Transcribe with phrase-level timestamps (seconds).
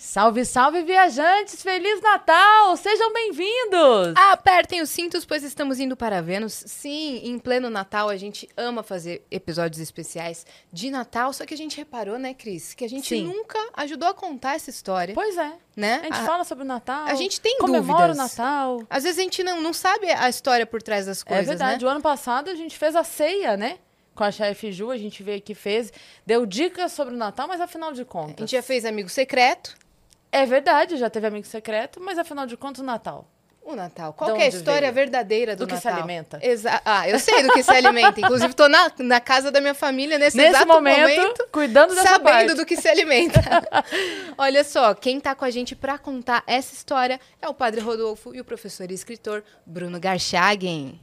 [0.00, 1.60] Salve, salve, viajantes!
[1.60, 2.76] Feliz Natal!
[2.76, 4.14] Sejam bem-vindos!
[4.30, 6.52] Apertem os cintos, pois estamos indo para Vênus.
[6.52, 11.56] Sim, em pleno Natal, a gente ama fazer episódios especiais de Natal, só que a
[11.56, 13.24] gente reparou, né, Cris, que a gente Sim.
[13.24, 15.52] nunca ajudou a contar essa história, Pois é.
[15.74, 15.94] né?
[16.02, 17.04] A gente A- fala sobre o Natal.
[17.06, 18.34] a gente tem comemora dúvidas.
[18.34, 18.82] o Natal.
[18.88, 21.84] Às vezes a gente não, não sabe a história por trás das coisas, é verdade.
[21.84, 21.88] né?
[21.90, 23.78] O ano passado a gente fez a ceia, né?
[24.14, 25.92] Com a chefe Ju, a gente veio aqui fez,
[26.24, 28.36] deu dicas sobre o Natal, mas afinal de A contas.
[28.38, 29.76] gente já fez Amigo Secreto,
[30.30, 33.26] É verdade, já teve amigo secreto, mas afinal de contas o Natal.
[33.62, 34.12] o Natal.
[34.12, 34.94] Qual é a história veio?
[34.94, 35.98] verdadeira do, Do que se Natal?
[36.02, 36.38] alimenta.
[36.42, 38.18] Exa ah, eu sei do que se alimenta.
[38.20, 42.24] Inclusive, tô na, na casa da minha família nesse, Nesse exato momento, cuidando dessa sabendo
[42.24, 42.54] parte.
[42.54, 43.40] do que se alimenta.
[44.38, 48.34] Olha só, quem tá com a gente pra contar essa história é o Padre Rodolfo
[48.34, 51.00] e o professor e escritor Bruno Garchagen.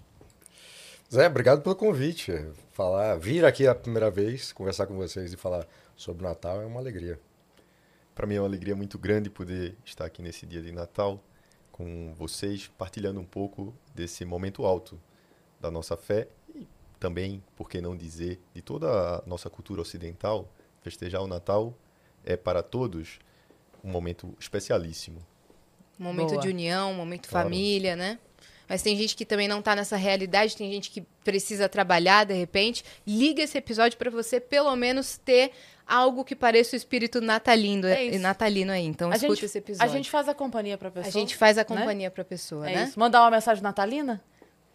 [1.14, 2.46] Zé, obrigado pelo convite.
[2.74, 6.66] Falar, vir aqui a primeira vez, conversar com vocês e falar sobre o Natal é
[6.66, 7.20] uma alegria.
[8.16, 11.22] Para mim é uma alegria muito grande poder estar aqui nesse dia de Natal
[11.70, 14.98] com vocês, partilhando um pouco desse momento alto
[15.60, 16.66] da nossa fé e
[16.98, 20.50] também, por que não dizer, de toda a nossa cultura ocidental.
[20.82, 21.78] Festejar o Natal
[22.24, 23.20] é para todos
[23.84, 25.20] um momento especialíssimo.
[26.00, 26.42] Um momento Boa.
[26.42, 27.48] de união, um momento Claro.
[27.50, 28.18] família, né?
[28.68, 32.34] Mas tem gente que também não tá nessa realidade, tem gente que precisa trabalhar de
[32.34, 32.84] repente.
[33.06, 35.52] Liga esse episódio pra você pelo menos ter
[35.88, 38.20] algo que pareça o espírito natalino, É isso.
[38.20, 38.86] natalino aí.
[38.86, 39.92] Então A escuta gente, esse episódio.
[39.92, 41.08] a gente faz a companhia pra pessoa.
[41.10, 41.66] A gente faz a né?
[41.66, 42.84] companhia pra pessoa, É né?
[42.86, 43.00] isso.
[43.00, 44.22] Mandar uma mensagem natalina?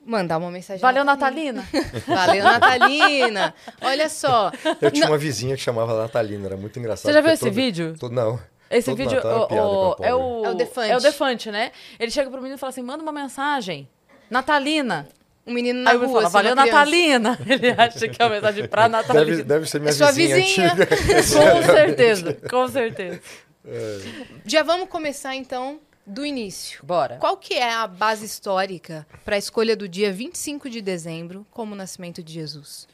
[0.06, 0.80] Mandar uma mensagem.
[0.80, 1.62] Valeu, natalina.
[1.62, 2.04] Natalina!
[2.08, 3.54] Valeu, Natalina!
[3.82, 4.50] Olha só.
[4.80, 7.04] Eu tinha Não- uma vizinha que chamava Natalina, era muito engraçado.
[7.06, 7.94] Você já viu esse vídeo?
[8.00, 8.40] todo- não.
[8.70, 10.44] Esse Todo vídeo Natal é o- é o.
[10.46, 10.90] É o Defante.
[10.92, 11.72] É o Defante, né?
[11.98, 13.88] Ele chega pro menino e fala assim: manda uma mensagem.
[14.30, 15.08] Natalina.
[15.46, 16.54] Um menino na Aí rua, fala, assim, valeu.
[16.54, 17.38] Natalina.
[17.48, 19.24] Ele acha que é uma mensagem pra Natalina.
[19.24, 20.66] Deve, deve ser minha É sua vizinha, vizinha.
[20.72, 20.86] antiga.
[21.56, 23.20] Com certeza, com certeza.
[24.44, 26.80] Já vamos começar, então, do início.
[26.84, 27.16] Bora.
[27.16, 31.72] Qual que é a base histórica para a escolha do dia 25 de dezembro como
[31.72, 32.86] o nascimento de Jesus?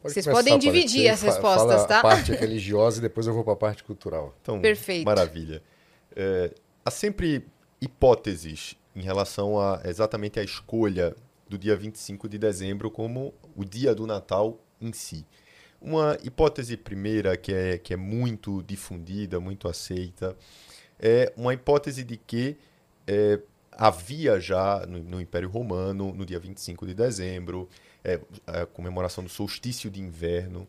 [0.00, 1.98] Pode Vocês começar, podem dividir as respostas, fala tá?
[1.98, 4.34] A parte religiosa e depois eu vou para a parte cultural.
[4.40, 5.04] Então, Perfeito.
[5.04, 5.62] maravilha.
[6.14, 6.54] É,
[6.84, 7.44] há sempre
[7.80, 11.16] hipóteses em relação a exatamente a escolha
[11.48, 15.26] do dia 25 de dezembro como o dia do Natal em si.
[15.80, 20.36] Uma hipótese primeira que é, que é muito difundida, muito aceita,
[20.98, 22.56] é uma hipótese de que
[23.06, 23.40] é,
[23.72, 27.68] havia já no, no Império Romano, no dia 25 de dezembro,
[28.08, 30.66] é, a comemoração do solstício de inverno,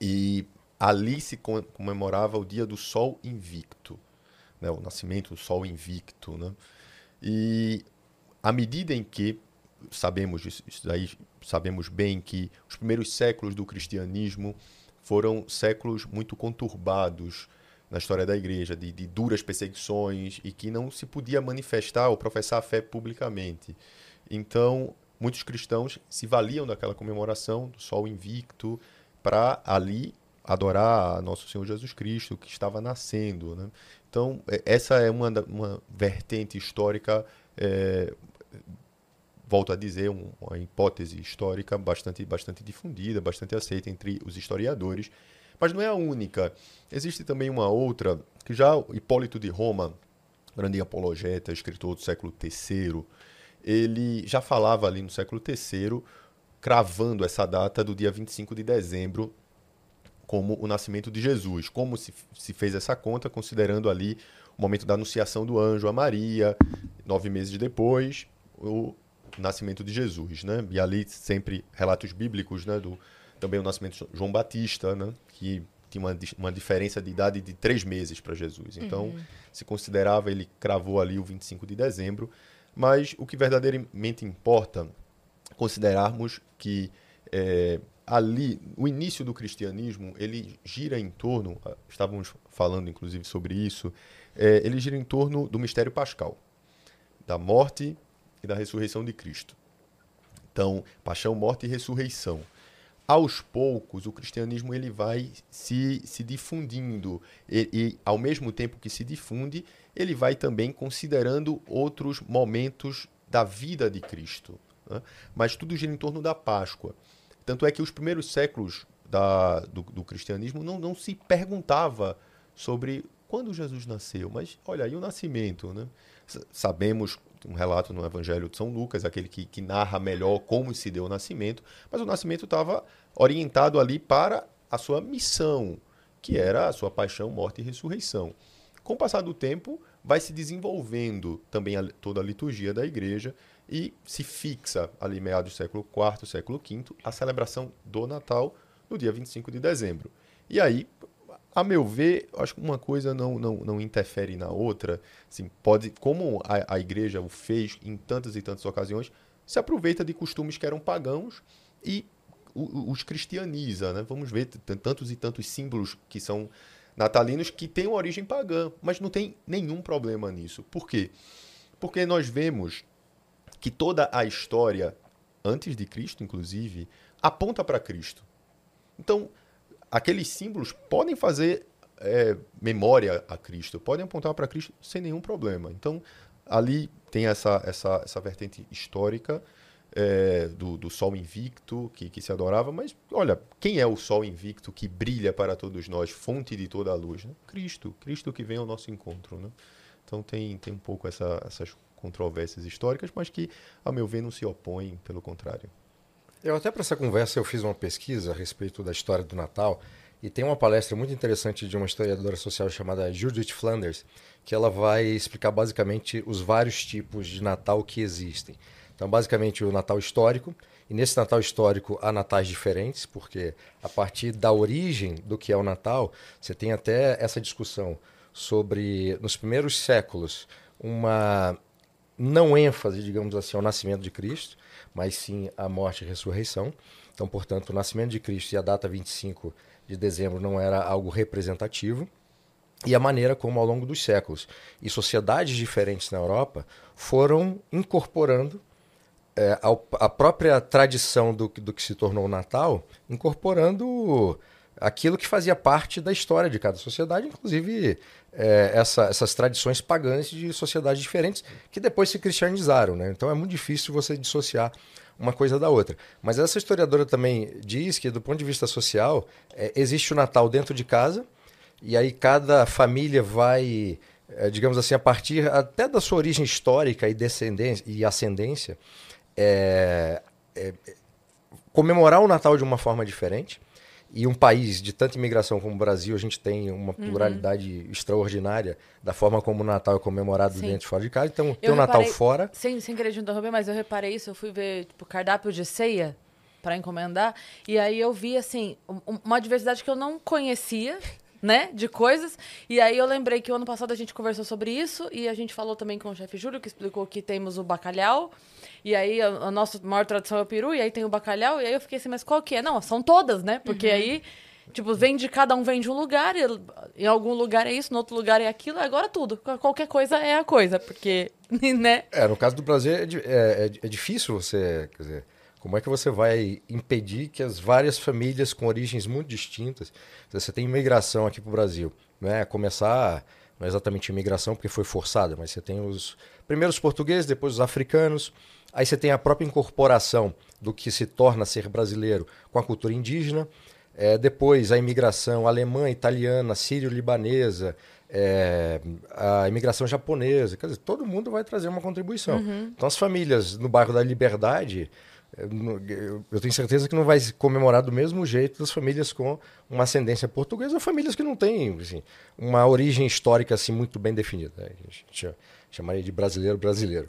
[0.00, 0.44] e
[0.78, 3.98] ali se co- comemorava o dia do Sol Invicto,
[4.60, 6.36] né, o nascimento do Sol Invicto.
[6.36, 6.52] Né?
[7.22, 7.84] E
[8.42, 9.38] à medida em que
[9.90, 11.10] sabemos isso daí,
[11.40, 14.54] sabemos bem que os primeiros séculos do cristianismo
[15.02, 17.48] foram séculos muito conturbados
[17.90, 22.16] na história da igreja, de, de duras perseguições e que não se podia manifestar ou
[22.16, 23.76] professar a fé publicamente.
[24.30, 28.78] Então, muitos cristãos se valiam daquela comemoração do Sol Invicto
[29.22, 33.54] para ali adorar nosso Senhor Jesus Cristo que estava nascendo.
[33.54, 33.70] Né?
[34.10, 37.24] Então, é- essa é uma, uma vertente histórica,
[37.56, 38.12] é,
[39.48, 45.08] volto a dizer, um- uma hipótese histórica bastante, bastante difundida, bastante aceita entre os historiadores,
[45.60, 46.52] mas não é a única.
[46.90, 49.94] Existe também uma outra, que já Hipólito de Roma,
[50.56, 53.04] grande apologeta, escritor do século III,
[53.64, 56.02] ele já falava ali no século III,
[56.60, 59.34] cravando essa data do dia 25 de dezembro
[60.26, 61.68] como o nascimento de Jesus.
[61.68, 64.16] Como se, se fez essa conta, considerando ali
[64.56, 66.56] o momento da anunciação do anjo a Maria,
[67.04, 68.26] nove meses depois,
[68.56, 68.94] o
[69.38, 70.66] nascimento de Jesus, né?
[70.70, 72.78] E ali sempre relatos bíblicos, né?
[72.78, 72.98] Do,
[73.42, 75.12] também o nascimento de João Batista, né?
[75.28, 78.76] que tinha uma, uma diferença de idade de três meses para Jesus.
[78.76, 79.20] Então, uhum.
[79.52, 82.30] se considerava, ele cravou ali o 25 de dezembro.
[82.74, 84.88] Mas o que verdadeiramente importa,
[85.56, 86.90] considerarmos que
[87.30, 93.54] é, ali, o início do cristianismo, ele gira em torno, ah, estávamos falando inclusive sobre
[93.54, 93.92] isso,
[94.34, 96.38] é, ele gira em torno do mistério pascal,
[97.26, 97.96] da morte
[98.42, 99.56] e da ressurreição de Cristo.
[100.52, 102.42] Então, paixão, morte e ressurreição.
[103.12, 108.88] Aos poucos, o cristianismo ele vai se, se difundindo e, e, ao mesmo tempo que
[108.88, 114.58] se difunde, ele vai também considerando outros momentos da vida de Cristo.
[114.88, 115.02] Né?
[115.36, 116.94] Mas tudo gira em torno da Páscoa.
[117.44, 122.16] Tanto é que os primeiros séculos da, do, do cristianismo não, não se perguntava
[122.54, 125.86] sobre quando Jesus nasceu, mas olha aí o nascimento, né?
[126.50, 130.90] Sabemos um relato no Evangelho de São Lucas, aquele que, que narra melhor como se
[130.90, 132.84] deu o nascimento, mas o nascimento estava
[133.14, 135.78] orientado ali para a sua missão,
[136.20, 138.34] que era a sua paixão, morte e ressurreição.
[138.82, 143.34] Com o passar do tempo, vai se desenvolvendo também a, toda a liturgia da igreja
[143.68, 148.54] e se fixa ali meados do século IV, século V, a celebração do Natal
[148.90, 150.10] no dia 25 de dezembro.
[150.50, 150.86] E aí,
[151.54, 155.00] a meu ver, acho que uma coisa não, não, não interfere na outra.
[155.30, 159.12] Assim, pode, como a, a igreja o fez em tantas e tantas ocasiões,
[159.44, 161.42] se aproveita de costumes que eram pagãos
[161.84, 162.06] e
[162.54, 163.92] os cristianiza.
[163.92, 164.02] Né?
[164.02, 166.48] Vamos ver tantos e tantos símbolos que são
[166.96, 170.62] natalinos que têm uma origem pagã, mas não tem nenhum problema nisso.
[170.64, 171.10] Por quê?
[171.78, 172.84] Porque nós vemos
[173.60, 174.96] que toda a história,
[175.44, 176.88] antes de Cristo, inclusive,
[177.20, 178.24] aponta para Cristo.
[178.98, 179.28] Então,
[179.92, 181.66] aqueles símbolos podem fazer
[181.98, 185.70] é, memória a Cristo, podem apontar para Cristo sem nenhum problema.
[185.70, 186.02] Então,
[186.46, 189.42] ali tem essa, essa, essa vertente histórica
[189.94, 194.24] é, do, do sol invicto que, que se adorava, mas olha, quem é o sol
[194.24, 197.26] invicto que brilha para todos nós, fonte de toda a luz?
[197.26, 197.34] Né?
[197.46, 199.36] Cristo, Cristo que vem ao nosso encontro.
[199.36, 199.50] Né?
[200.04, 203.50] Então, tem, tem um pouco essa, essas controvérsias históricas, mas que,
[203.84, 205.70] a meu ver, não se opõem, pelo contrário.
[206.44, 209.80] Eu até para essa conversa eu fiz uma pesquisa a respeito da história do Natal
[210.20, 214.04] e tem uma palestra muito interessante de uma historiadora social chamada Judith Flanders,
[214.44, 218.56] que ela vai explicar basicamente os vários tipos de Natal que existem.
[218.92, 220.52] Então, basicamente, o Natal histórico,
[220.90, 225.56] e nesse Natal histórico há natais diferentes, porque a partir da origem do que é
[225.56, 227.96] o Natal, você tem até essa discussão
[228.32, 230.48] sobre, nos primeiros séculos,
[230.78, 231.56] uma
[232.18, 234.56] não ênfase, digamos assim, ao nascimento de Cristo,
[234.94, 236.72] mas sim à morte e ressurreição.
[237.14, 239.54] Então, portanto, o nascimento de Cristo e a data 25
[239.86, 242.08] de dezembro não era algo representativo.
[242.84, 244.48] E a maneira como, ao longo dos séculos,
[244.80, 248.60] e sociedades diferentes na Europa foram incorporando
[249.36, 254.38] é, a, a, própria tradição do, do que se tornou o Natal, incorporando
[254.82, 257.98] aquilo que fazia parte da história de cada sociedade, inclusive
[258.32, 262.96] é, essa, essas tradições pagãs de sociedades diferentes que depois se cristianizaram.
[262.96, 263.10] Né?
[263.10, 264.72] Então é muito difícil você dissociar
[265.18, 265.96] uma coisa da outra.
[266.20, 270.48] Mas essa historiadora também diz que, do ponto de vista social, é, existe o Natal
[270.48, 271.24] dentro de casa,
[271.80, 277.08] e aí cada família vai, é, digamos assim, a partir até da sua origem histórica
[277.08, 278.76] e descendência e ascendência,
[279.36, 280.22] é,
[280.56, 280.74] é,
[281.72, 283.60] comemorar o Natal de uma forma diferente
[284.12, 287.08] e um país de tanta imigração como o Brasil, a gente tem uma uhum.
[287.08, 287.90] pluralidade uhum.
[287.90, 290.66] extraordinária da forma como o Natal é comemorado Sim.
[290.66, 291.26] dentro e fora de casa.
[291.26, 292.50] Então, tem o Natal fora.
[292.52, 295.64] Sem, sem querer te interromper, mas eu reparei isso, eu fui ver tipo, cardápio de
[295.64, 296.14] ceia
[296.62, 297.34] para encomendar,
[297.66, 298.76] e aí eu vi assim,
[299.24, 300.98] uma diversidade que eu não conhecia.
[301.42, 302.38] Né, de coisas.
[302.68, 305.34] E aí eu lembrei que o ano passado a gente conversou sobre isso e a
[305.34, 308.30] gente falou também com o chefe Júlio, que explicou que temos o bacalhau,
[308.84, 311.60] e aí a, a, nossa maior tradição é o peru, e aí tem o bacalhau,
[311.60, 312.62] e aí eu fiquei assim, mas qual que é?
[312.62, 313.60] Não, são todas, né?
[313.64, 313.92] Porque uhum.
[313.92, 314.22] aí,
[314.72, 316.42] tipo, vem de cada um vem de um lugar, e,
[316.96, 319.36] em algum lugar é isso, no outro lugar é aquilo, agora tudo.
[319.36, 321.32] Qualquer coisa é a coisa, porque,
[321.76, 322.04] né?
[322.12, 325.24] É, no caso do Brasil é, é, é difícil você, quer dizer,
[325.62, 329.92] como é que você vai impedir que as várias famílias com origens muito distintas,
[330.30, 332.44] você tem imigração aqui para o Brasil, né?
[332.44, 333.24] Começar,
[333.58, 336.16] não é exatamente imigração porque foi forçada, mas você tem os
[336.46, 338.32] primeiros portugueses, depois os africanos,
[338.72, 342.94] Aí você tem a própria incorporação do que se torna ser brasileiro com a cultura
[342.94, 343.46] indígena.
[343.94, 347.76] É, depois a imigração alemã, italiana, sírio-libanesa,
[348.08, 350.56] é, a imigração japonesa.
[350.56, 352.38] Quer dizer, todo mundo vai trazer uma contribuição.
[352.38, 352.72] Uhum.
[352.74, 354.90] Então as famílias no bairro da Liberdade,
[355.36, 360.28] eu tenho certeza que não vai comemorar do mesmo jeito das famílias com uma ascendência
[360.28, 362.02] portuguesa ou famílias que não têm assim,
[362.36, 364.52] uma origem histórica assim muito bem definida.
[364.62, 365.34] A gente
[365.70, 367.08] chamaria de brasileiro brasileiro.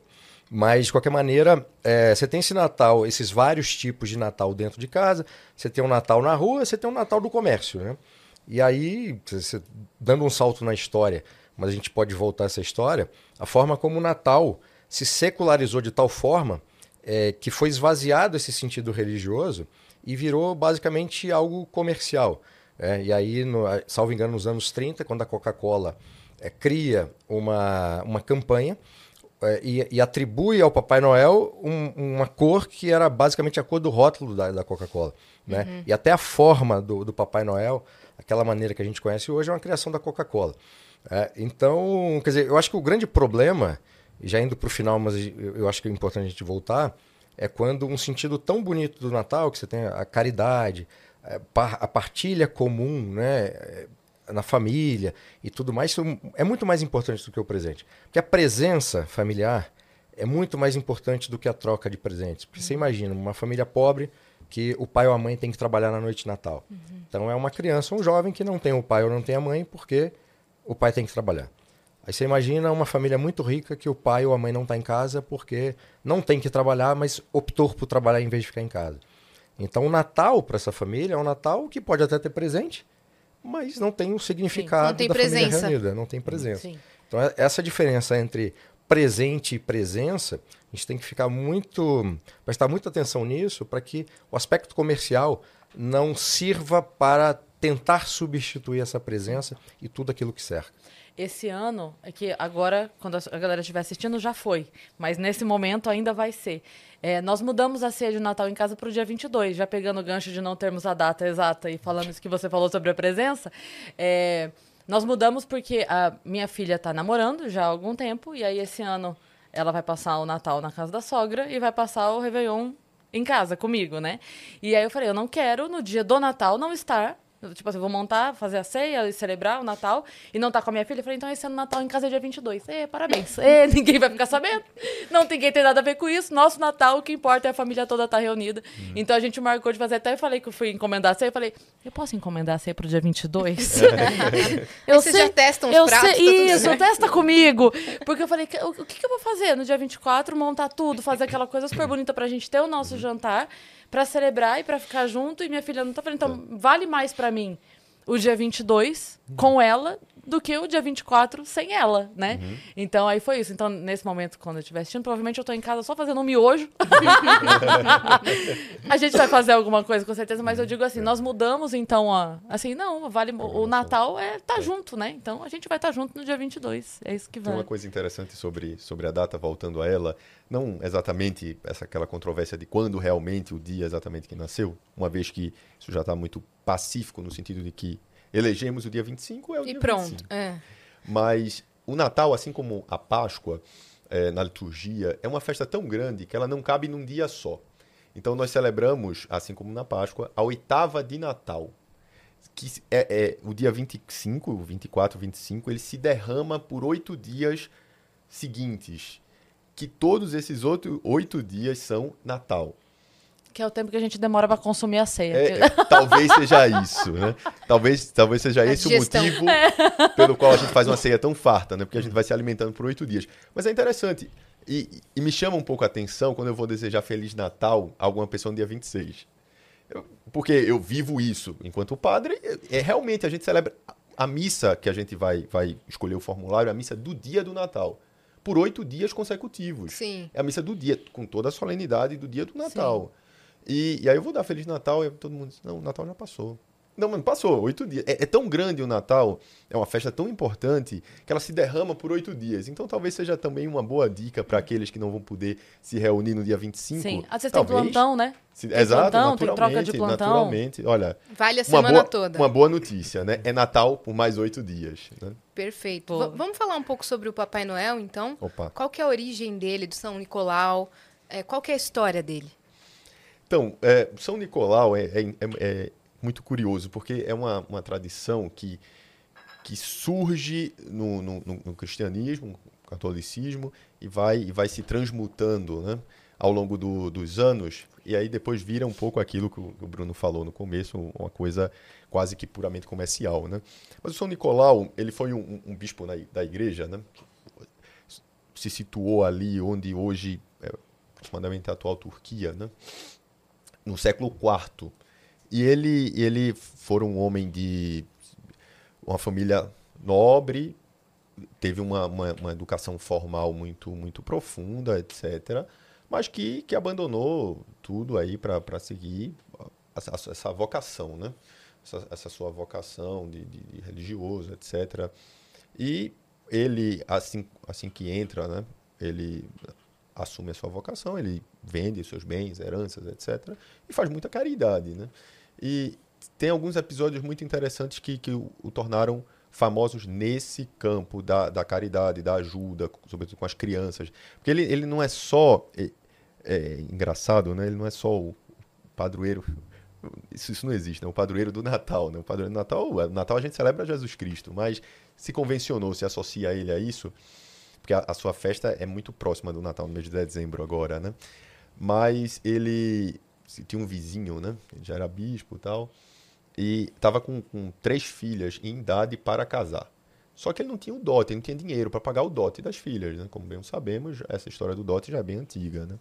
[0.49, 4.79] Mas, de qualquer maneira, é, você tem esse Natal, esses vários tipos de Natal dentro
[4.79, 5.25] de casa.
[5.55, 7.97] Você tem um Natal na rua, você tem um Natal do comércio, né?
[8.47, 9.61] E aí, você,
[9.99, 11.23] dando um salto na história,
[11.57, 15.89] mas a gente pode voltar essa história, a forma como o Natal se secularizou de
[15.89, 16.61] tal forma
[17.03, 19.67] é, que foi esvaziado esse sentido religioso
[20.05, 22.41] e virou basicamente algo comercial.
[22.77, 25.97] É, e aí, no, salvo engano, nos anos 30, quando a Coca-Cola
[26.41, 28.77] é, cria uma, uma campanha
[29.41, 33.79] é, e, e, atribui ao Papai Noel um, uma cor que era basicamente a cor
[33.79, 35.13] do rótulo da, da Coca-Cola.
[35.45, 35.65] Né?
[35.67, 35.83] Uhum.
[35.85, 37.83] E até a forma do, do Papai Noel,
[38.17, 40.55] aquela maneira que a gente conhece hoje, é uma criação da Coca-Cola.
[41.09, 43.79] É, então, quer dizer, eu acho que o grande problema,
[44.21, 46.95] já indo para o final, mas eu acho que é importante a gente voltar,
[47.37, 50.87] é quando um sentido tão bonito do Natal, que você tem a caridade,
[51.23, 53.45] é, a partilha comum, né?
[53.45, 53.87] É,
[54.31, 56.01] na família e tudo mais, isso
[56.35, 57.85] é muito mais importante do que o presente.
[58.03, 59.69] Porque a presença familiar
[60.15, 62.45] é muito mais importante do que a troca de presentes.
[62.45, 64.09] Porque você imagina, uma família pobre
[64.49, 66.63] que o pai ou a mãe tem que trabalhar na noite de Natal.
[66.69, 66.77] Uhum.
[67.07, 69.41] Então é uma criança, um jovem que não tem o pai ou não tem a
[69.41, 70.11] mãe porque
[70.63, 71.49] o pai tem que trabalhar.
[72.05, 74.75] Aí você imagina uma família muito rica que o pai ou a mãe não está
[74.75, 78.61] em casa porque não tem que trabalhar, mas optou por trabalhar em vez de ficar
[78.61, 78.99] em casa.
[79.57, 82.85] Então, o Natal para essa família é um Natal que pode até ter presente,
[83.41, 85.43] mas não tem o um significado não tem da presença.
[85.43, 86.61] família reunida, não tem presença.
[86.61, 86.77] Sim.
[87.07, 88.53] Então, é, essa diferença entre
[88.87, 94.05] presente e presença, a gente tem que ficar muito, prestar muita atenção nisso para que
[94.29, 95.41] o aspecto comercial
[95.75, 100.71] não sirva para tentar substituir essa presença e tudo aquilo que cerca.
[101.15, 104.67] Esse ano, é que agora, quando a galera estiver assistindo, já foi.
[104.97, 106.63] Mas nesse momento ainda vai ser.
[107.03, 109.99] É, nós mudamos a ceia de Natal em casa para o dia 22, já pegando
[109.99, 112.89] o gancho de não termos a data exata e falando isso que você falou sobre
[112.89, 113.51] a presença.
[113.95, 114.49] É,
[114.87, 118.81] nós mudamos porque a minha filha está namorando já há algum tempo, e aí esse
[118.81, 119.15] ano
[119.51, 122.71] ela vai passar o Natal na casa da sogra e vai passar o Réveillon
[123.13, 124.19] em casa comigo, né?
[124.61, 127.19] E aí eu falei, eu não quero no dia do Natal não estar
[127.53, 130.71] Tipo assim, vou montar, fazer a ceia e celebrar o Natal e não tá com
[130.71, 131.01] a minha filha.
[131.01, 132.67] Eu falei, então esse ano Natal em casa é dia 22.
[132.69, 133.37] Ê, parabéns.
[133.37, 134.63] Ê, ninguém vai ficar sabendo.
[135.11, 136.33] Não tem ninguém tem nada a ver com isso.
[136.33, 138.63] Nosso Natal, o que importa é a família toda estar tá reunida.
[138.77, 138.93] Uhum.
[138.95, 139.95] Então a gente marcou de fazer.
[139.95, 141.29] Até eu falei que eu fui encomendar a ceia.
[141.29, 143.81] Eu falei, eu posso encomendar a ceia pro dia 22?
[144.87, 146.11] eu Vocês sei, já testam os eu pratos?
[146.11, 147.73] Sei, tá isso, testa comigo.
[148.05, 150.35] Porque eu falei, o, o que, que eu vou fazer no dia 24?
[150.35, 153.49] Montar tudo, fazer aquela coisa super bonita pra gente ter o nosso jantar,
[153.93, 155.43] pra celebrar e pra ficar junto.
[155.43, 157.55] E minha filha não tá falando, então vale mais pra mim
[158.07, 162.39] o dia 22 com ela do que o dia 24 sem ela, né?
[162.41, 162.57] Uhum.
[162.77, 163.51] Então aí foi isso.
[163.51, 166.23] Então, nesse momento, quando eu estiver assistindo, provavelmente eu tô em casa só fazendo um
[166.23, 166.69] miojo.
[168.89, 172.05] a gente vai fazer alguma coisa, com certeza, mas eu digo assim, nós mudamos, então,
[172.05, 173.33] ó, assim, não, vale.
[173.33, 175.09] O Natal é tá junto, né?
[175.09, 177.01] Então a gente vai estar tá junto no dia 22.
[177.03, 177.51] É isso que vai.
[177.51, 180.15] Tem uma coisa interessante sobre, sobre a data, voltando a ela,
[180.49, 185.29] não exatamente essa aquela controvérsia de quando realmente o dia exatamente que nasceu, uma vez
[185.29, 187.99] que isso já está muito pacífico no sentido de que
[188.33, 190.33] elegemos o dia 25, é o e dia pronto, 25.
[190.33, 190.59] É.
[191.07, 193.61] Mas o Natal, assim como a Páscoa,
[194.09, 197.61] é, na liturgia, é uma festa tão grande que ela não cabe num dia só.
[198.15, 201.71] Então nós celebramos, assim como na Páscoa, a oitava de Natal.
[202.55, 207.69] Que é, é o dia 25, 24, 25, ele se derrama por oito dias
[208.29, 209.19] seguintes.
[209.75, 212.75] Que todos esses outros oito dias são Natal.
[213.53, 215.33] Que é o tempo que a gente demora para consumir a ceia.
[215.35, 217.35] É, é, talvez seja isso, né?
[217.67, 219.21] Talvez, talvez seja a esse digestão.
[219.21, 220.09] o motivo é.
[220.15, 221.85] pelo qual a gente faz uma ceia tão farta, né?
[221.85, 223.27] Porque a gente vai se alimentando por oito dias.
[223.53, 224.29] Mas é interessante.
[224.67, 228.05] E, e, me chama um pouco a atenção quando eu vou desejar Feliz Natal a
[228.05, 229.27] alguma pessoa no dia 26.
[229.89, 232.39] Eu, porque eu vivo isso enquanto padre.
[232.41, 233.73] É, é realmente a gente celebra
[234.17, 237.53] a missa que a gente vai, vai escolher o formulário, a missa do dia do
[237.53, 237.99] Natal
[238.43, 239.93] por oito dias consecutivos.
[239.93, 240.29] Sim.
[240.33, 243.11] É a missa do dia, com toda a solenidade do dia do Natal.
[243.13, 243.22] Sim.
[243.67, 246.05] E, e aí eu vou dar Feliz Natal e todo mundo diz, não, o Natal
[246.05, 246.57] já passou.
[246.95, 248.03] Não, mas passou, oito dias.
[248.07, 251.95] É, é, tão grande o Natal, é uma festa tão importante, que ela se derrama
[251.95, 252.67] por oito dias.
[252.67, 256.35] Então talvez seja também uma boa dica para aqueles que não vão poder se reunir
[256.35, 257.01] no dia 25.
[257.01, 258.35] Sim, às vezes talvez, tem plantão, né?
[258.53, 260.27] Se, tem exato, plantão, tem troca de plantão.
[260.27, 261.17] Naturalmente, olha.
[261.35, 262.37] Vale a semana boa, toda.
[262.37, 263.41] Uma boa notícia, né?
[263.43, 265.09] É Natal por mais oito dias.
[265.19, 265.31] Né?
[265.55, 266.15] Perfeito.
[266.35, 268.37] vamos falar um pouco sobre o Papai Noel, então?
[268.39, 268.69] Opa.
[268.69, 270.91] Qual que é a origem dele, do São Nicolau?
[271.27, 272.51] É, qual que é a história dele?
[273.53, 278.49] Então, é, São Nicolau é, é, é, é, muito curioso, porque é uma, uma tradição
[278.49, 278.79] que,
[279.63, 285.99] que surge no, no, no cristianismo, no catolicismo, e vai, e vai se transmutando né,
[286.39, 290.15] ao longo do, dos anos, e aí depois vira um pouco aquilo que o, Bruno
[290.15, 291.71] falou no começo, uma coisa
[292.09, 293.47] quase que puramente comercial.
[293.47, 293.61] Né?
[294.01, 296.99] Mas o São Nicolau, ele foi um, um bispo na, da igreja, né?
[298.55, 300.71] se situou ali onde hoje é
[301.15, 302.67] aproximadamente a atual Turquia, né?
[303.85, 304.91] No século IV.
[305.51, 308.05] E ele, ele foi um homem de
[309.05, 309.71] uma família
[310.03, 310.75] nobre,
[311.59, 315.67] teve uma, uma, uma, educação formal muito, muito profunda, etc.
[316.09, 319.35] Mas que, que abandonou tudo aí para seguir
[319.95, 321.33] essa, essa, vocação, né?
[321.83, 325.09] Essa, essa sua vocação de, de, de, religioso, etc.
[325.77, 326.13] E
[326.49, 328.65] ele, assim, assim que entra, né?
[328.99, 329.43] Ele
[330.15, 333.55] assume a sua vocação, ele vende seus bens, heranças, etc.
[333.89, 335.09] E faz muita caridade, né?
[335.61, 335.97] E
[336.37, 341.63] tem alguns episódios muito interessantes que, que o, o tornaram famosos nesse campo da, da
[341.63, 344.11] caridade, da ajuda, sobretudo com as crianças.
[344.35, 345.69] Porque ele, ele não é só.
[345.77, 345.91] É,
[346.45, 347.67] é engraçado, né?
[347.67, 348.35] Ele não é só o
[348.95, 349.43] padroeiro.
[350.33, 351.07] Isso, isso não existe, né?
[351.07, 352.19] O padroeiro do Natal, né?
[352.19, 354.81] O padroeiro do Natal, o Natal a gente celebra Jesus Cristo, mas
[355.15, 357.13] se convencionou, se associa ele a isso,
[357.83, 360.99] porque a, a sua festa é muito próxima do Natal, no mês de dezembro agora,
[360.99, 361.13] né?
[361.79, 363.21] Mas ele
[363.67, 364.55] tinha um vizinho, né?
[364.73, 365.91] Ele já era bispo e tal
[366.57, 369.91] e estava com, com, três filhas em idade para casar.
[370.35, 372.61] Só que ele não tinha o dote, ele não tinha dinheiro para pagar o dote
[372.61, 373.27] das filhas, né?
[373.29, 375.99] Como bem sabemos, essa história do dote já é bem antiga, né?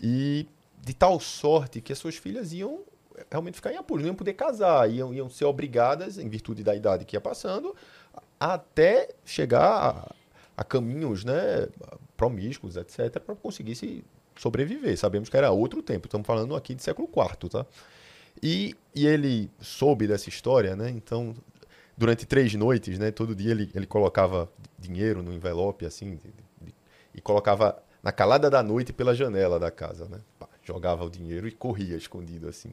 [0.00, 0.46] E
[0.80, 2.82] de tal sorte que as suas filhas iam
[3.30, 6.74] realmente ficar em apuros, não iam poder casar, iam, iam ser obrigadas, em virtude da
[6.74, 7.74] idade que ia passando,
[8.38, 10.14] até chegar
[10.62, 11.68] a, caminhos né,
[12.16, 14.04] promíscuos, etc., para conseguir se
[14.36, 14.96] sobreviver.
[14.96, 17.66] Sabemos que era outro tempo, estamos falando aqui de século IV, tá?
[18.42, 20.90] E, e ele soube dessa história, né?
[20.90, 21.34] Então,
[21.96, 23.10] durante três noites, né?
[23.10, 26.28] Todo dia ele, ele colocava dinheiro no envelope, assim, de,
[26.60, 26.74] de,
[27.14, 30.18] e colocava na calada da noite pela janela da casa, né?
[30.38, 32.72] Pá, jogava o dinheiro e corria escondido, assim.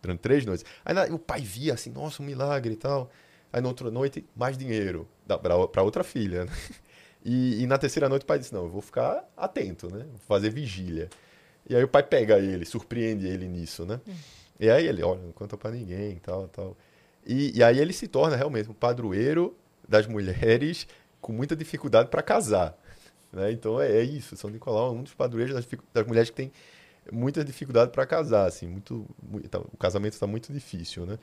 [0.00, 0.64] Durante três noites.
[0.84, 3.10] Aí o pai via, assim, nossa, um milagre e tal.
[3.52, 5.06] Aí na outra noite, mais dinheiro
[5.72, 6.52] para outra filha, né?
[7.24, 10.04] E, e, na terceira noite o pai disse, não, eu vou ficar atento, né?
[10.10, 11.08] Vou fazer vigília.
[11.68, 14.00] E aí o pai pega ele, surpreende ele nisso, né?
[14.58, 16.76] E aí ele, olha, não conta para ninguém, tal, tal.
[17.24, 19.56] E, e aí ele se torna realmente um padroeiro
[19.88, 20.86] das mulheres
[21.20, 22.76] com muita dificuldade para casar.
[23.32, 23.52] Né?
[23.52, 26.52] Então é, é, isso, São Nicolau é um dos padroeiros das, das mulheres que tem
[27.10, 31.18] muita dificuldade para casar, assim, muito, muito tá, o casamento está muito difícil, né?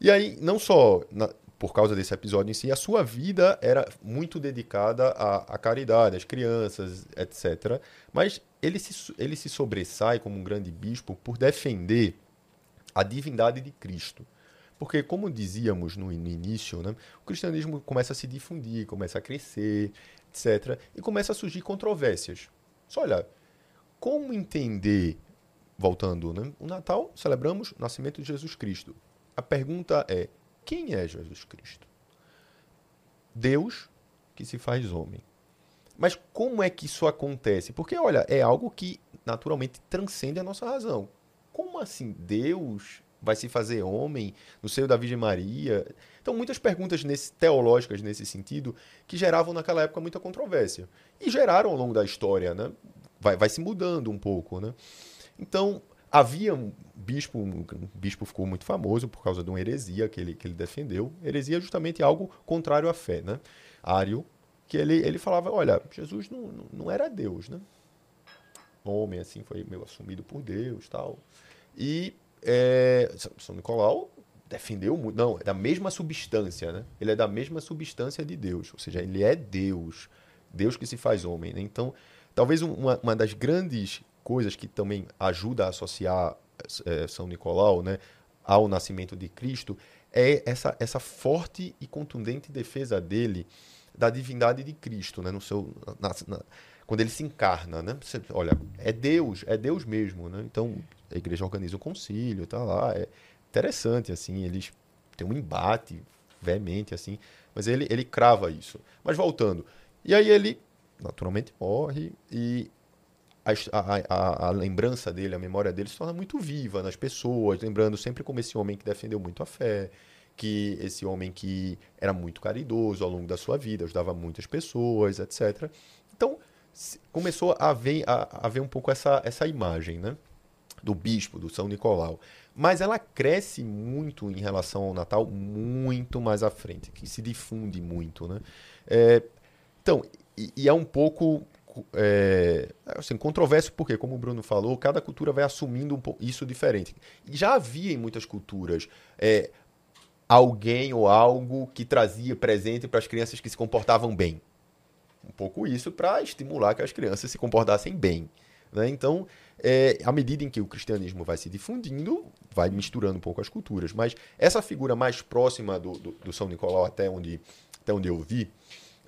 [0.00, 3.86] E aí, não só na, por causa desse episódio em si, a sua vida era
[4.00, 7.80] muito dedicada à, à caridade, às crianças, etc.
[8.12, 12.14] Mas ele se, ele se sobressai como um grande bispo por defender
[12.94, 14.24] a divindade de Cristo.
[14.78, 19.92] Porque, como dizíamos no, início, né, o cristianismo começa a se difundir, começa a crescer,
[20.32, 20.78] etc.
[20.94, 22.48] E começa a surgir controvérsias.
[22.86, 23.26] Só olha,
[23.98, 25.18] como entender,
[25.76, 28.94] voltando, né, o Natal celebramos o nascimento de Jesus Cristo.
[29.36, 30.28] A pergunta é:
[30.68, 31.86] quem é Jesus Cristo?
[33.34, 33.88] Deus
[34.34, 35.22] que se faz homem.
[35.96, 37.72] Mas como é que isso acontece?
[37.72, 41.08] Porque, olha, é algo que naturalmente transcende a nossa razão
[41.58, 45.84] como assim Deus vai se fazer homem no seio da Virgem Maria?
[46.22, 48.76] Então, muitas perguntas nesse, teológicas nesse sentido
[49.08, 50.88] que geravam naquela época muita controvérsia.
[51.20, 52.70] E geraram ao longo da história, né?
[53.18, 54.72] Vai, vai se mudando um pouco, né?
[55.36, 60.20] Então, havia um bispo, um bispo ficou muito famoso por causa de uma heresia que
[60.20, 61.12] ele, que ele defendeu.
[61.22, 63.40] Heresia é justamente algo contrário à fé, né?
[63.82, 64.24] Ário,
[64.66, 67.60] que ele, ele falava, olha, Jesus não, não era Deus, né?
[68.84, 71.18] Homem, assim, foi meio assumido por Deus tal.
[71.76, 74.10] E é, São Nicolau
[74.48, 75.16] defendeu muito.
[75.16, 76.84] Não, é da mesma substância, né?
[77.00, 78.72] Ele é da mesma substância de Deus.
[78.72, 80.08] Ou seja, ele é Deus.
[80.52, 81.52] Deus que se faz homem.
[81.52, 81.60] Né?
[81.60, 81.92] Então,
[82.34, 86.36] talvez uma, uma das grandes coisas que também ajuda a associar
[86.84, 87.98] é, São Nicolau né,
[88.44, 89.74] ao nascimento de Cristo
[90.12, 93.46] é essa, essa forte e contundente defesa dele
[93.96, 96.42] da divindade de Cristo, né, no seu, na, na,
[96.86, 97.96] quando ele se encarna, né?
[98.02, 100.42] Você, olha, é Deus, é Deus mesmo, né?
[100.44, 100.76] Então,
[101.10, 103.08] a igreja organiza um concílio, tá lá, é
[103.48, 104.70] interessante, assim, eles
[105.16, 106.02] têm um embate
[106.40, 107.18] veemente, assim,
[107.54, 108.78] mas ele, ele crava isso.
[109.02, 109.64] Mas voltando,
[110.04, 110.60] e aí ele,
[111.00, 112.70] naturalmente, morre e
[113.72, 117.96] a, a, a, lembrança dele, a memória dele se torna muito viva nas pessoas, lembrando
[117.96, 119.90] sempre como esse homem que defendeu muito a fé,
[120.36, 125.18] que esse homem que era muito caridoso ao longo da sua vida, ajudava muitas pessoas,
[125.18, 125.70] etc.
[126.16, 126.38] Então,
[127.10, 130.16] começou a ver, a, a ver um pouco essa, essa imagem, né?
[130.82, 132.20] Do bispo, do São Nicolau.
[132.54, 137.80] Mas ela cresce muito em relação ao Natal, muito mais à frente, que se difunde
[137.80, 138.40] muito, né?
[138.86, 139.22] É,
[139.82, 140.04] então,
[140.36, 141.44] e, e, é um pouco
[141.92, 146.46] é, assim, controverso, porque, como o Bruno falou, cada cultura vai assumindo um pouco isso
[146.46, 146.94] diferente.
[147.30, 148.88] Já havia em muitas culturas
[149.18, 149.50] é,
[150.28, 154.40] alguém ou algo que trazia presente para as crianças que se comportavam bem.
[155.24, 158.30] um pouco isso para estimular que as crianças se comportassem bem.
[158.72, 158.88] Né?
[158.88, 159.26] Então,
[159.58, 163.48] é, à medida em que o cristianismo vai se difundindo, vai misturando um pouco as
[163.48, 163.92] culturas.
[163.92, 167.40] Mas essa figura mais próxima do, do, do São Nicolau, até onde,
[167.80, 168.50] até onde eu vi,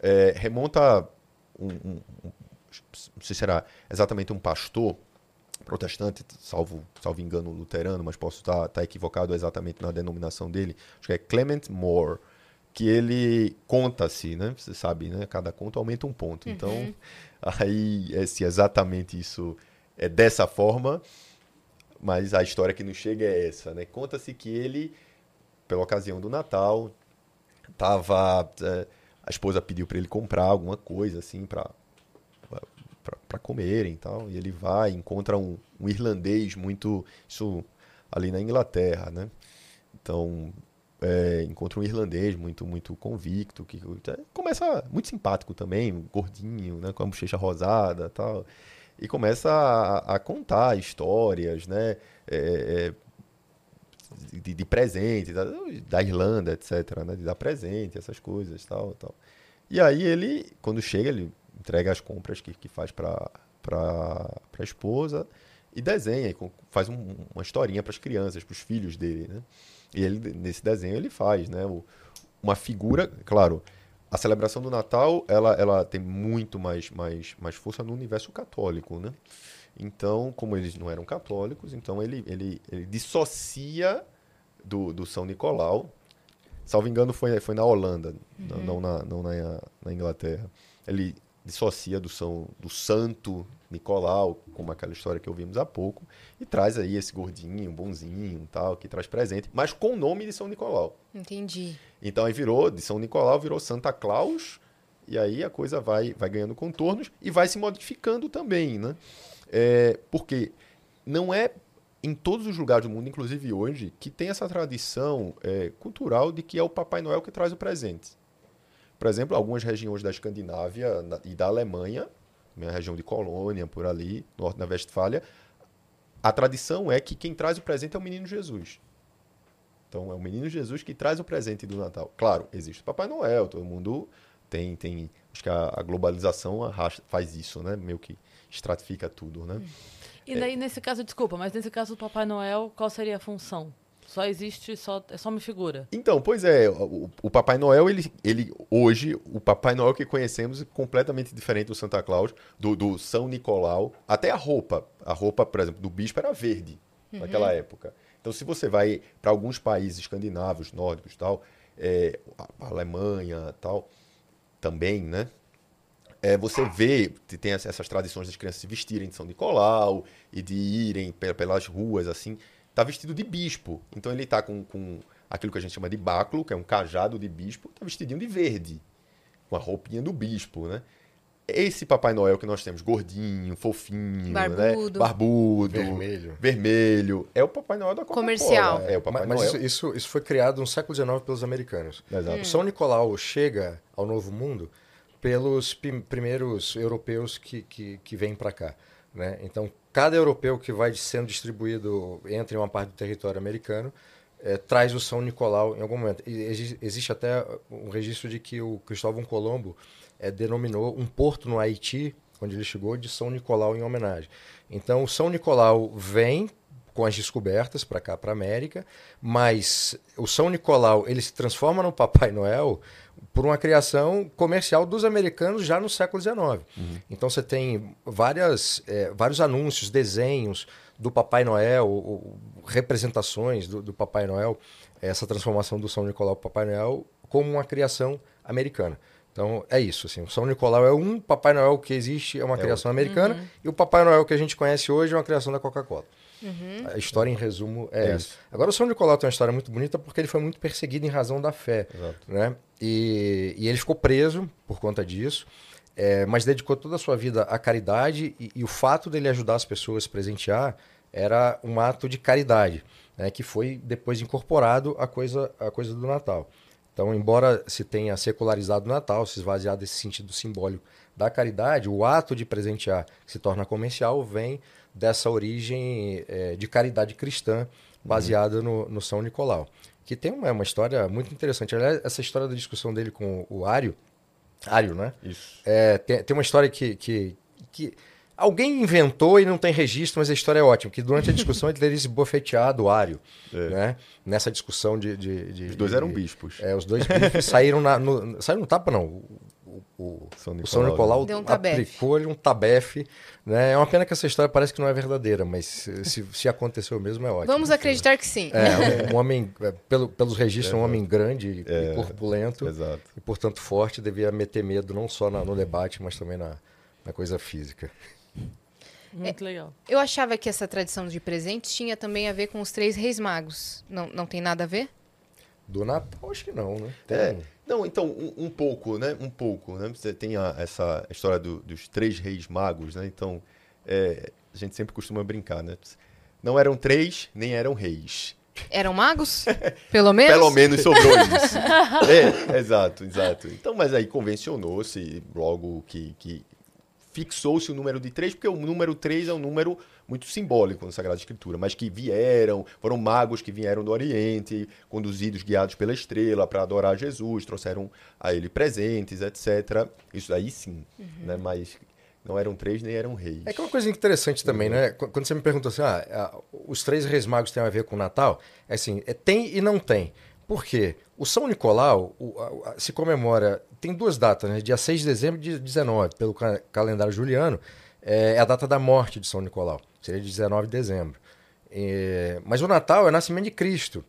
[0.03, 1.09] é, remonta
[1.59, 2.01] um, um,
[2.71, 4.97] não sei se será exatamente um pastor
[5.65, 11.07] protestante, salvo, salvo engano luterano, mas posso estar, estar equivocado exatamente na denominação dele, acho
[11.07, 12.19] que é Clement Moore,
[12.73, 14.55] que ele conta-se, né?
[14.57, 15.27] Você sabe, né?
[15.27, 16.47] Cada conto aumenta um ponto.
[16.47, 16.53] Uhum.
[16.53, 16.95] Então,
[17.43, 19.57] aí, é, se exatamente isso
[19.99, 21.03] é dessa forma,
[22.01, 23.85] mas a história que nos chega é essa, né?
[23.85, 24.95] Conta-se que ele,
[25.67, 26.95] pela ocasião do Natal,
[27.77, 28.87] tava é,
[29.23, 31.71] a esposa pediu para ele comprar alguma coisa assim para
[33.31, 34.29] para comerem e tal.
[34.29, 37.05] E ele vai, encontra um, um, irlandês muito.
[37.29, 37.65] Isso
[38.11, 39.31] ali na Inglaterra, né?
[39.95, 40.53] Então,
[41.01, 43.81] é, encontra um irlandês muito muito convicto, que
[44.35, 46.93] começa muito simpático também, gordinho, né?
[46.93, 48.45] Com a bochecha rosada tal.
[48.99, 51.97] E começa a, a contar histórias, né?
[52.27, 52.95] É, é
[54.33, 55.45] de, de, presente, da,
[55.89, 57.05] da, Irlanda, etc.
[57.07, 57.15] Né?
[57.15, 59.15] De dar presente, essas coisas tal, tal.
[59.71, 63.31] E aí ele, quando chega, ele entrega as compras que, que faz para
[64.59, 65.27] a esposa
[65.75, 66.35] e desenha,
[66.71, 69.43] faz um, uma historinha para as crianças, para os filhos dele, né?
[69.95, 71.65] E ele, nesse desenho ele faz, né?
[71.65, 71.85] O,
[72.43, 73.63] uma figura, claro,
[74.11, 78.99] a celebração do Natal ela, ela tem muito mais, mais, mais força no universo católico,
[78.99, 79.13] né?
[79.79, 84.05] Então, como eles não eram católicos, então ele, ele, ele dissocia
[84.65, 85.91] do, do São Nicolau.
[86.67, 88.65] Salvo engano, foi, foi na Holanda, uhum.
[88.65, 90.51] não, na, não na, na Inglaterra.
[90.87, 96.03] Ele dissocia do, São, do Santo Nicolau, como aquela história que ouvimos há pouco,
[96.41, 100.33] e traz aí esse gordinho, bonzinho, tal, que traz presente, mas com o nome de
[100.33, 100.97] São Nicolau.
[101.15, 101.79] Entendi.
[102.03, 104.61] Então aí virou, de São Nicolau virou Santa Claus,
[105.07, 108.95] e aí a coisa vai, vai ganhando contornos e vai se modificando também, né?
[109.51, 110.53] É, porque
[111.05, 111.51] não é
[112.03, 116.43] em todos os lugares do mundo, inclusive hoje, que tem essa tradição é, cultural de
[116.43, 118.20] que é o Papai Noel que traz o presente.
[119.01, 122.07] Por exemplo, algumas regiões da Escandinávia e da Alemanha,
[122.55, 125.23] minha região de Colônia, por ali, norte da Westfália,
[126.23, 128.79] a tradição é que quem traz o presente é o menino Jesus.
[129.89, 132.13] Então é o menino Jesus que traz o presente do Natal.
[132.15, 134.07] Claro, existe o Papai Noel, todo mundo
[134.51, 137.77] tem, tem acho que a, a globalização arrasta, faz isso, né?
[137.77, 138.19] Meio que
[138.51, 139.63] estratifica tudo, né?
[140.27, 140.57] E daí, é.
[140.57, 143.73] nesse caso, desculpa, mas nesse caso do Papai Noel, qual seria a função?
[144.11, 145.87] Só existe, só, é só uma figura.
[145.93, 150.61] Então, pois é, o, o, Papai Noel, ele, ele hoje, o Papai Noel que conhecemos
[150.61, 154.85] é completamente diferente do Santa Claus, do, do São Nicolau, até a roupa.
[155.07, 156.77] A roupa, por exemplo, do bispo era verde
[157.13, 157.21] uhum.
[157.21, 157.95] naquela época.
[158.21, 161.45] Então, se você vai para alguns países escandinavos, nórdicos tal,
[161.79, 162.19] é,
[162.59, 163.89] a Alemanha tal,
[164.61, 165.29] também, né?
[166.21, 167.09] É, você vê,
[167.41, 172.09] tem essas tradições das crianças se vestirem de São Nicolau e de irem pelas ruas,
[172.09, 172.37] assim
[172.81, 173.83] tá vestido de bispo.
[173.95, 176.63] Então ele tá com, com aquilo que a gente chama de báculo, que é um
[176.63, 178.81] cajado de bispo, tá vestidinho de verde,
[179.51, 180.83] com a roupinha do bispo, né?
[181.47, 185.05] Esse Papai Noel que nós temos, gordinho, fofinho, barbudo, né?
[185.05, 186.37] barbudo vermelho.
[186.41, 188.23] vermelho, é o Papai Noel da Coca-Cola.
[188.23, 188.81] Comercial.
[188.83, 189.53] É o Papai mas, Noel.
[189.53, 192.05] Mas isso, isso, isso, foi criado no século XIX pelos americanos.
[192.11, 192.39] Exato.
[192.39, 192.41] Hum.
[192.41, 194.71] O São Nicolau chega ao Novo Mundo
[195.21, 198.75] pelos primeiros europeus que, que, que vêm para cá.
[199.13, 199.39] Né?
[199.43, 203.93] Então, cada europeu que vai sendo distribuído entre uma parte do território americano
[204.43, 206.23] é, traz o São Nicolau em algum momento.
[206.27, 209.77] E existe até um registro de que o Cristóvão Colombo
[210.19, 214.31] é, denominou um porto no Haiti, onde ele chegou, de São Nicolau em homenagem.
[214.71, 216.49] Então, o São Nicolau vem
[216.95, 218.85] com as descobertas para cá, para a América,
[219.21, 222.81] mas o São Nicolau ele se transforma no Papai Noel
[223.33, 226.37] por uma criação comercial dos americanos já no século XIX.
[226.39, 226.63] Uhum.
[227.11, 230.67] Então você tem várias, é, vários anúncios, desenhos
[230.99, 234.59] do Papai Noel, ou, representações do, do, Papai Noel,
[235.01, 238.99] essa transformação do São Nicolau para Papai Noel como uma criação americana.
[239.33, 242.57] Então é isso, assim, o São Nicolau é um, Papai Noel que existe é uma
[242.57, 243.03] é criação outro.
[243.03, 243.47] americana uhum.
[243.65, 246.05] e o Papai Noel que a gente conhece hoje é uma criação da Coca-Cola.
[246.43, 246.87] Uhum.
[246.93, 248.35] A história, em resumo, é, é essa.
[248.51, 251.09] Agora, o São Nicolau tem uma história muito bonita porque ele foi muito perseguido em
[251.09, 251.87] razão da fé.
[251.95, 252.19] Exato.
[252.27, 252.57] Né?
[252.81, 255.47] E, e ele ficou preso por conta disso,
[255.97, 259.57] é, mas dedicou toda a sua vida à caridade e, e, o fato dele ajudar
[259.57, 260.77] as pessoas a se presentear
[261.13, 262.85] era um ato de caridade,
[263.19, 263.31] né?
[263.31, 266.49] que foi depois incorporado à coisa, à coisa do Natal.
[266.93, 270.85] Então, embora se tenha secularizado o Natal, se esvaziado desse sentido simbólico
[271.17, 274.61] da caridade, o ato de presentear, que se torna comercial, vem
[274.95, 277.67] dessa origem é, de caridade cristã
[278.05, 278.63] baseada uhum.
[278.63, 279.69] no, no, São Nicolau.
[280.05, 281.75] Que tem uma, uma, história muito interessante.
[281.75, 283.95] Aliás, essa história da discussão dele com o Ário
[284.67, 285.13] Ário, né?
[285.23, 285.61] Isso.
[285.65, 287.37] É, tem, tem uma história que, que,
[287.73, 287.95] que
[288.37, 291.69] alguém inventou e não tem registro, mas a história é ótima, que durante a discussão
[291.69, 293.21] ele teria esbofeteado o Ário,
[293.53, 293.69] É.
[293.69, 293.97] né?
[294.25, 295.17] Nessa discussão de...
[295.17, 296.59] de, de- Os dois eram bispos.
[296.61, 299.23] É, os dois bifes saíram na, no, saíram no tapa, não.
[299.99, 301.83] O, São o São Nicolau, Nicolau Deu um tabefe.
[301.83, 303.07] aplicou-lhe um tabefe.
[303.47, 303.73] Né?
[303.73, 306.99] É uma pena que essa história parece que não é verdadeira, mas se, se aconteceu
[306.99, 307.53] mesmo é ótimo.
[307.53, 308.51] Vamos acreditar que sim.
[308.53, 312.67] É, um, um homem, é, pelo, pelos registros, um homem grande e corpulento.
[312.67, 313.01] Exato.
[313.17, 316.57] E, portanto, forte, devia meter medo não só na- no debate, mas também na,
[317.05, 317.91] na coisa física.
[319.13, 319.73] Muito legal.
[319.89, 323.19] Eu achava que essa tradição de presentes tinha também a ver com os três reis
[323.19, 323.85] magos.
[323.91, 324.89] Não, não tem nada a ver?
[325.67, 326.93] Do Natal, acho que não, né?
[327.07, 327.37] Tem- É,
[327.71, 329.17] não, então, um, um pouco, né?
[329.21, 329.89] Um pouco, né?
[329.95, 333.07] Você tem a- essa história do- dos três reis magos, né?
[333.07, 333.41] Então,
[333.87, 335.79] é, a gente sempre costuma brincar, né?
[336.43, 338.35] Não eram três, nem eram reis.
[338.69, 339.45] Eram magos?
[339.91, 340.33] Pelo menos?
[340.35, 341.57] Pelo menos sobrou isso.
[342.11, 343.47] é, exato, exato.
[343.47, 346.45] Então, mas aí convencionou-se logo que, que
[347.13, 349.79] fixou-se o número de três, porque o número três é um número
[350.11, 355.43] muito simbólico na Sagrada Escritura, mas que vieram, foram magos que vieram do Oriente, conduzidos,
[355.45, 359.89] guiados pela estrela para adorar Jesus, trouxeram a ele presentes, etc.
[360.13, 360.85] Isso aí sim,
[361.25, 361.37] né?
[361.37, 361.79] Mas
[362.25, 363.43] não eram três nem eram reis.
[363.47, 364.91] É que é uma coisa interessante também, né?
[364.91, 367.95] Qu- Quando você me pergunta assim, ah, os três reis magos têm a ver com
[367.95, 370.13] o Natal, é assim, é, tem e não tem.
[370.47, 370.97] Por quê?
[371.17, 374.61] O São Nicolau o- a- a- se comemora, tem duas datas, né?
[374.61, 377.59] Dia 6 de dezembro e dia 19, pelo ca- calendário juliano,
[378.03, 381.21] é, é a data da morte de São Nicolau, seria 19 de dezembro.
[381.71, 384.05] É, mas o Natal é o nascimento de Cristo.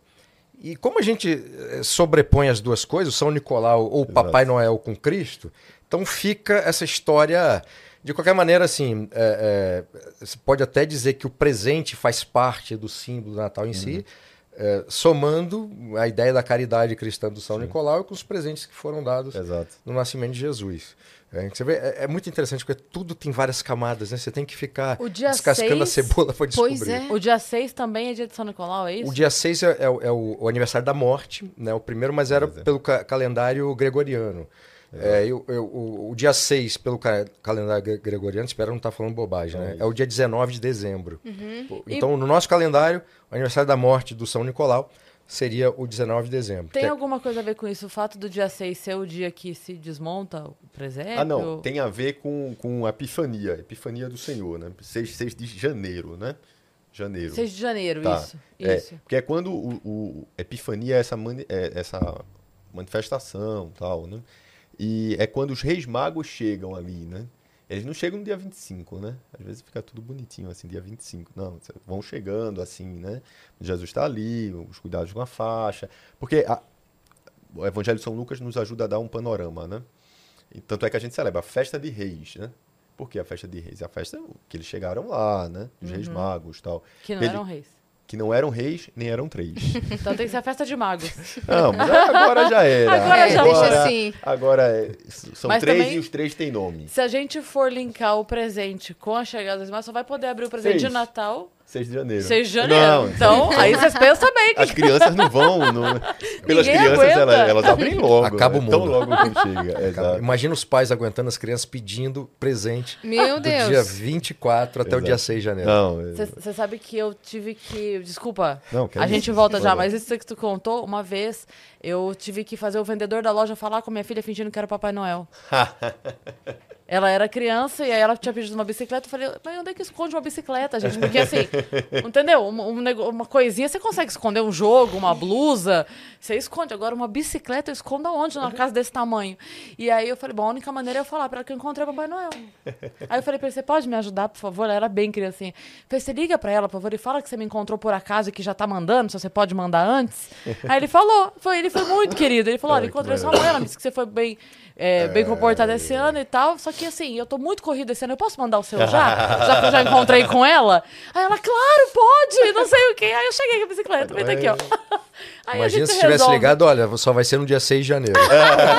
[0.63, 4.77] E como a gente eh, sobrepõe as duas coisas, São Nicolau ou o Papai Noel
[4.77, 5.51] com Cristo,
[5.87, 7.63] então fica essa história.
[8.03, 12.75] De qualquer maneira, assim, é, é, você pode até dizer que o presente faz parte
[12.75, 14.05] do símbolo do Natal em si,
[14.53, 19.03] é, somando a ideia da caridade cristã do São Nicolau com os presentes que foram
[19.03, 19.69] dados Exato.
[19.85, 20.95] no nascimento de Jesus.
[21.33, 24.17] É, você vê, é, é muito interessante porque tudo tem várias camadas, né?
[24.17, 26.77] Você tem que ficar O dia descascando a seis- cebola para descobrir.
[26.77, 27.07] Pois é.
[27.09, 29.09] O dia 6 também é dia de São Nicolau, é isso?
[29.09, 31.73] O dia 6 é, é o- é o, o aniversário da morte, né?
[31.73, 32.47] O primeiro, mas era é.
[32.63, 34.45] pelo ca- calendário gregoriano.
[34.93, 38.91] É, eu- eu- o, o dia 6, pelo ca- calendário gre- gregoriano, espero não estar
[38.91, 39.77] falando bobagem, né?
[39.79, 41.21] É o dia 19 de dezembro.
[41.69, 43.01] Pô, Então, no nosso calendário,
[43.31, 44.91] o aniversário da morte do São Nicolau
[45.25, 46.73] seria o 19 de dezembro.
[46.73, 47.85] Tem Que é- alguma coisa a ver com isso?
[47.85, 51.19] O fato do dia 6 ser o dia que se desmonta o presépio?
[51.19, 54.71] Ah, não, tem a ver com, com a Epifania, Epifania do Senhor, né?
[54.81, 56.35] 6, 6 de janeiro, né?
[56.91, 57.33] Janeiro.
[57.33, 58.17] 6 de janeiro, Tá.
[58.17, 58.37] isso.
[58.59, 58.95] É, isso.
[59.03, 62.21] porque é quando o, o Epifania é essa, mani- é essa
[62.73, 64.19] manifestação tal, né?
[64.83, 67.27] E é quando os reis magos chegam ali, né?
[67.69, 69.15] Eles não chegam no dia 25, né?
[69.37, 71.31] Às vezes fica tudo bonitinho assim, dia 25.
[71.35, 73.21] Não, vão chegando assim, né?
[73.61, 75.87] Jesus está ali, os cuidados com a faixa.
[76.19, 76.61] Porque a-
[77.55, 79.83] o Evangelho de São Lucas nos ajuda a dar um panorama, né?
[80.53, 82.51] E tanto é que a gente celebra a festa de reis, né?
[82.97, 83.81] Por que a festa de reis?
[83.81, 85.69] É a festa que eles chegaram lá, né?
[85.81, 86.83] Os reis magos tal.
[87.03, 87.67] Que não eram reis.
[88.11, 89.53] Que não eram reis, nem eram três.
[89.89, 91.09] Então tem que ser a festa de magos.
[91.47, 92.91] Não, mas agora já era.
[92.93, 93.77] Agora já deixa foi.
[93.77, 94.13] assim.
[94.21, 96.89] Agora é- são Mas três também- e os três têm nome.
[96.89, 100.27] Se a gente for linkar o presente com a chegada das irmãs, só vai poder
[100.27, 100.81] abrir o presente Seis.
[100.81, 102.23] de Natal 6 de janeiro.
[102.23, 102.85] 6 de janeiro.
[102.85, 105.71] Não, então, aí vocês pensam bem que As crianças não vão.
[105.71, 105.83] Não...
[106.45, 107.19] Pelas Ninguém crianças, aguenta.
[107.21, 108.25] elas, elas abrem logo.
[108.35, 108.69] Acaba o né?
[108.69, 108.91] Tão mundo.
[108.91, 109.81] logo que chega.
[109.87, 110.17] Exato.
[110.19, 113.69] Imagina os pais aguentando as crianças pedindo presente Meu do Deus.
[113.69, 115.05] dia 24 até o Exato.
[115.05, 115.71] dia 6 de janeiro.
[115.71, 117.99] Não, é- Você sabe que eu tive que.
[117.99, 118.61] Desculpa.
[118.69, 119.33] Não, a é gente isso.
[119.33, 121.47] volta já, mas isso que tu contou, uma vez
[121.81, 124.65] eu tive que fazer o vendedor da loja falar com minha filha fingindo que era
[124.65, 125.25] o Papai Noel.
[126.93, 129.05] ela era criança e aí ela tinha pedido uma bicicleta.
[129.07, 130.99] Eu falei, mas onde é que esconde uma bicicleta, gente?
[130.99, 131.47] Porque assim,
[132.05, 132.41] entendeu?
[132.45, 135.87] Um, um nego- uma coisinha você consegue esconder, um jogo, uma blusa,
[136.19, 136.73] você esconde.
[136.73, 138.37] Agora, uma bicicleta eu escondo aonde?
[138.37, 139.37] Numa casa desse tamanho.
[139.79, 141.55] E aí eu falei, bom, a única maneira é eu falar pra ela que eu
[141.55, 142.29] encontrei o Papai Noel.
[143.09, 144.65] Aí eu falei pra ele, você pode me ajudar, por favor?
[144.65, 145.51] Ela era bem criancinha.
[145.51, 147.93] Eu falei, você liga pra ela, por favor, e fala que você me encontrou por
[147.93, 150.29] acaso e que já tá mandando, se você pode mandar antes.
[150.67, 152.49] Aí ele falou, foi, ele foi muito querido.
[152.49, 154.37] Ele falou, olha, encontrei sua mãe, ela disse que você foi bem,
[154.75, 156.57] é, bem comportada esse ano e tal.
[156.57, 158.87] Só que assim, eu tô muito corrida esse ano, eu posso mandar o seu já?
[159.45, 160.83] já que eu já encontrei com ela?
[161.13, 163.05] Aí ela, claro, pode, não sei o quê.
[163.05, 164.55] Aí eu cheguei com a bicicleta, vem aqui, ó.
[165.47, 166.33] Aí Imagina se tivesse resolve.
[166.33, 168.19] ligado, olha, só vai ser no dia 6 de janeiro.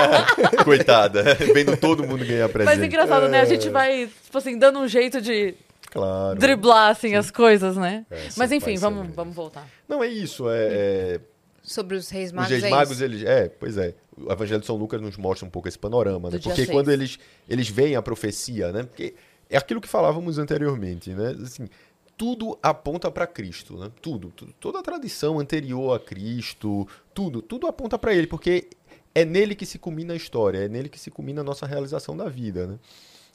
[0.64, 1.34] Coitada.
[1.34, 2.76] Vendo todo mundo ganhar presente.
[2.76, 3.40] Mas engraçado, né?
[3.40, 5.54] A gente vai, tipo assim, dando um jeito de
[5.90, 6.38] Claro.
[6.38, 8.04] driblar, assim, as coisas, né?
[8.10, 9.14] É, Mas sim, enfim, vamos, mesmo.
[9.14, 9.66] vamos voltar.
[9.86, 10.48] Não, é isso.
[10.48, 11.20] É, é-
[11.62, 12.50] Sobre os reis Os magos.
[12.50, 13.04] reis é magos, isso.
[13.04, 13.22] eles.
[13.22, 13.94] É, pois é.
[14.16, 16.38] O Evangelho de São Lucas nos mostra um pouco esse panorama, né?
[16.42, 18.82] Porque quando eles, eles veem a profecia, né?
[18.82, 19.14] Porque
[19.48, 21.36] é aquilo que falávamos anteriormente, né?
[21.42, 21.68] Assim,
[22.16, 23.90] tudo aponta para Cristo, né?
[24.00, 24.52] Tudo, tudo.
[24.60, 28.68] Toda a tradição anterior a Cristo, tudo, tudo aponta para ele, porque
[29.14, 32.16] é nele que se culmina a história, é nele que se culmina a nossa realização
[32.16, 32.78] da vida, né?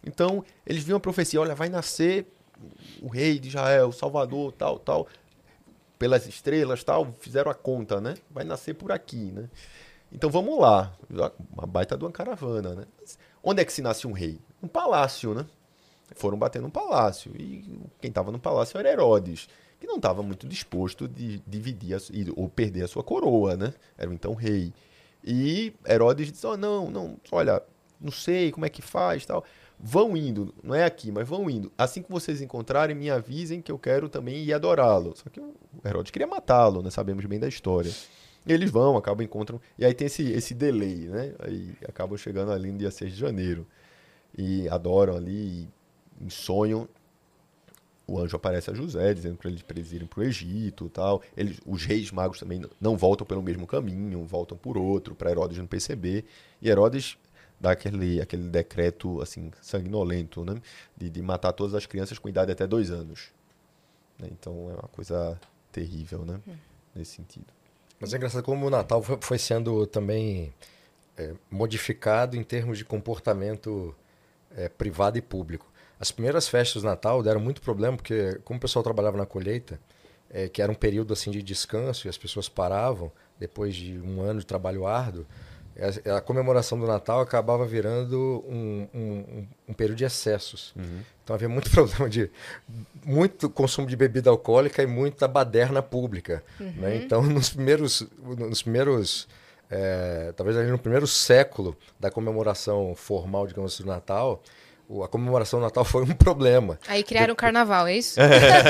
[0.06, 2.28] Então, eles viam a profecia, olha, vai nascer
[3.02, 5.08] o rei de Israel, o salvador, tal, tal,
[5.98, 8.16] pelas estrelas, tal, fizeram a conta, né?
[8.30, 9.50] Vai nascer por aqui, né?
[10.12, 10.94] Então vamos lá,
[11.52, 12.86] uma baita de uma caravana, né?
[13.44, 14.40] Onde é que se nasce um rei?
[14.62, 15.46] Um palácio, né?
[16.16, 17.32] Foram bater num palácio.
[17.36, 22.00] E quem estava no palácio era Herodes, que não estava muito disposto de dividir a,
[22.36, 23.74] ou perder a sua coroa, né?
[23.98, 24.74] Era então rei.
[25.24, 27.62] E Herodes disse: oh, não, não, olha,
[28.00, 29.44] não sei como é que faz tal.
[29.80, 31.72] Vão indo, não é aqui, mas vão indo.
[31.78, 35.14] Assim que vocês encontrarem, me avisem que eu quero também ir adorá-lo.
[35.16, 35.54] Só que o
[35.86, 36.90] Herodes queria matá-lo, né?
[36.90, 37.92] Sabemos bem da história.
[38.46, 39.62] E eles vão, acabam, encontram.
[39.78, 41.36] E aí tem esse, esse delay, né?
[41.40, 43.68] Aí acabam chegando ali no dia 6 de janeiro.
[44.36, 45.70] E adoram ali,
[46.20, 46.90] em sonho.
[48.08, 51.22] O anjo aparece a José, dizendo para eles, irem para o Egito tal.
[51.36, 55.58] Eles, os reis magos também não voltam pelo mesmo caminho, voltam por outro, para Herodes
[55.58, 56.24] não perceber.
[56.62, 57.18] E Herodes
[57.60, 60.62] dá aquele, aquele decreto assim sanguinolento, né?
[60.96, 63.32] De, de matar todas as crianças com idade até dois anos.
[64.20, 64.30] Né?
[64.32, 65.40] Então é uma coisa
[65.72, 66.40] terrível, né?
[66.48, 66.56] Hum.
[66.96, 67.48] Nesse sentido.
[68.00, 70.54] Mas é engraçado como o Natal foi sendo também
[71.18, 73.96] é, modificado em termos de comportamento
[74.56, 75.72] é, privado e público.
[76.00, 79.80] As primeiras festas do Natal deram muito problema, porque como o pessoal trabalhava na colheita,
[80.30, 84.22] é, que era um período assim de descanso e as pessoas paravam depois de um
[84.22, 85.26] ano de trabalho árduo,
[85.80, 90.74] a, a comemoração do Natal acabava virando um, um, um período de excessos.
[90.76, 91.02] Uhum.
[91.24, 92.30] Então havia muito problema de
[93.06, 96.44] muito consumo de bebida alcoólica e muita baderna pública.
[96.60, 96.74] Uhum.
[96.78, 96.96] Né?
[96.98, 99.28] Então nos primeiros, nos primeiros
[99.70, 104.42] é, talvez ali no primeiro século da comemoração formal, digamos assim, do Natal,
[105.04, 106.80] a comemoração do Natal foi um problema.
[106.88, 108.20] Aí criaram o carnaval, é isso?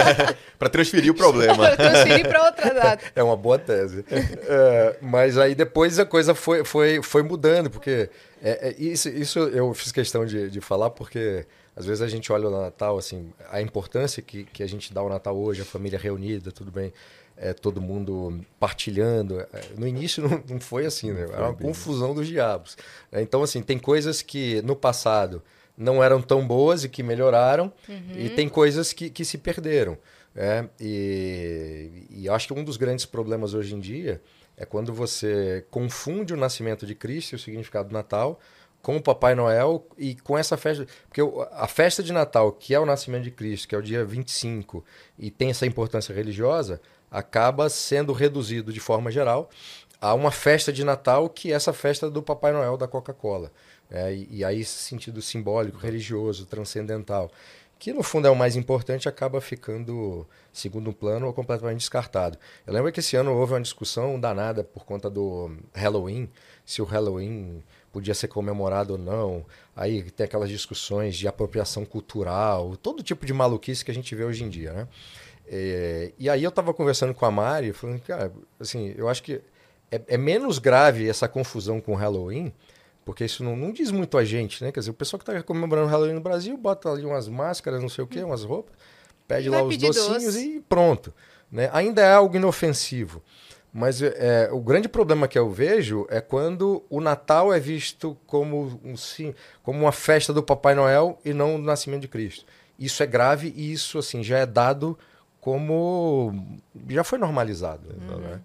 [0.57, 1.75] para transferir o problema.
[1.75, 3.05] transferir para outra data.
[3.15, 4.03] É uma boa tese.
[4.09, 8.09] É, mas aí depois a coisa foi, foi, foi mudando, porque
[8.41, 12.31] é, é, isso, isso eu fiz questão de, de falar, porque às vezes a gente
[12.31, 15.65] olha o Natal, assim, a importância que, que a gente dá ao Natal hoje, a
[15.65, 16.91] família reunida, tudo bem,
[17.37, 19.39] é, todo mundo partilhando.
[19.39, 21.27] É, no início não, não foi assim, né?
[21.31, 22.75] Era uma confusão dos diabos.
[23.11, 25.43] É, então, assim, tem coisas que no passado
[25.77, 28.11] não eram tão boas e que melhoraram, uhum.
[28.17, 29.97] e tem coisas que, que se perderam.
[30.35, 34.21] É, e, e acho que um dos grandes problemas hoje em dia
[34.55, 38.39] é quando você confunde o nascimento de Cristo e o significado do Natal
[38.81, 40.87] com o Papai Noel e com essa festa.
[41.09, 44.05] Porque a festa de Natal, que é o nascimento de Cristo, que é o dia
[44.05, 44.83] 25,
[45.17, 49.49] e tem essa importância religiosa, acaba sendo reduzido de forma geral
[49.99, 53.51] a uma festa de Natal que é essa festa do Papai Noel da Coca-Cola.
[53.89, 57.31] É, e, e, aí esse sentido simbólico, religioso, transcendental,
[57.79, 62.37] que no fundo é o mais importante, acaba ficando segundo plano ou completamente descartado.
[62.65, 66.29] Eu lembro que esse ano houve uma discussão danada por conta do Halloween,
[66.65, 69.45] se o Halloween podia ser comemorado ou não.
[69.75, 74.23] Aí tem aquelas discussões de apropriação cultural, todo tipo de maluquice que a gente vê
[74.23, 74.87] hoje em dia, né?
[75.49, 79.41] É, e aí eu estava conversando com a Mari, falando, cara, assim, eu acho que
[79.89, 82.51] é, é menos grave essa confusão com o Halloween,
[83.07, 84.69] porque isso não, não, diz muito a gente, né?
[84.69, 87.81] Quer dizer, o pessoal que está comemorando o Halloween no Brasil bota ali umas máscaras,
[87.81, 88.75] não sei o quê, umas roupas,
[89.25, 90.57] pede lá os docinhos doce.
[90.57, 91.13] e pronto.
[91.49, 91.69] Né?
[91.71, 93.23] Ainda é algo inofensivo.
[93.73, 98.77] Mas é, o grande problema que eu vejo é quando o Natal é visto como,
[98.83, 102.45] um, sim, como uma festa do Papai Noel e não do nascimento de Cristo.
[102.77, 104.99] Isso é grave e isso assim já é dado
[105.39, 107.87] como já foi normalizado.
[107.87, 108.17] Uhum.
[108.17, 108.41] Né?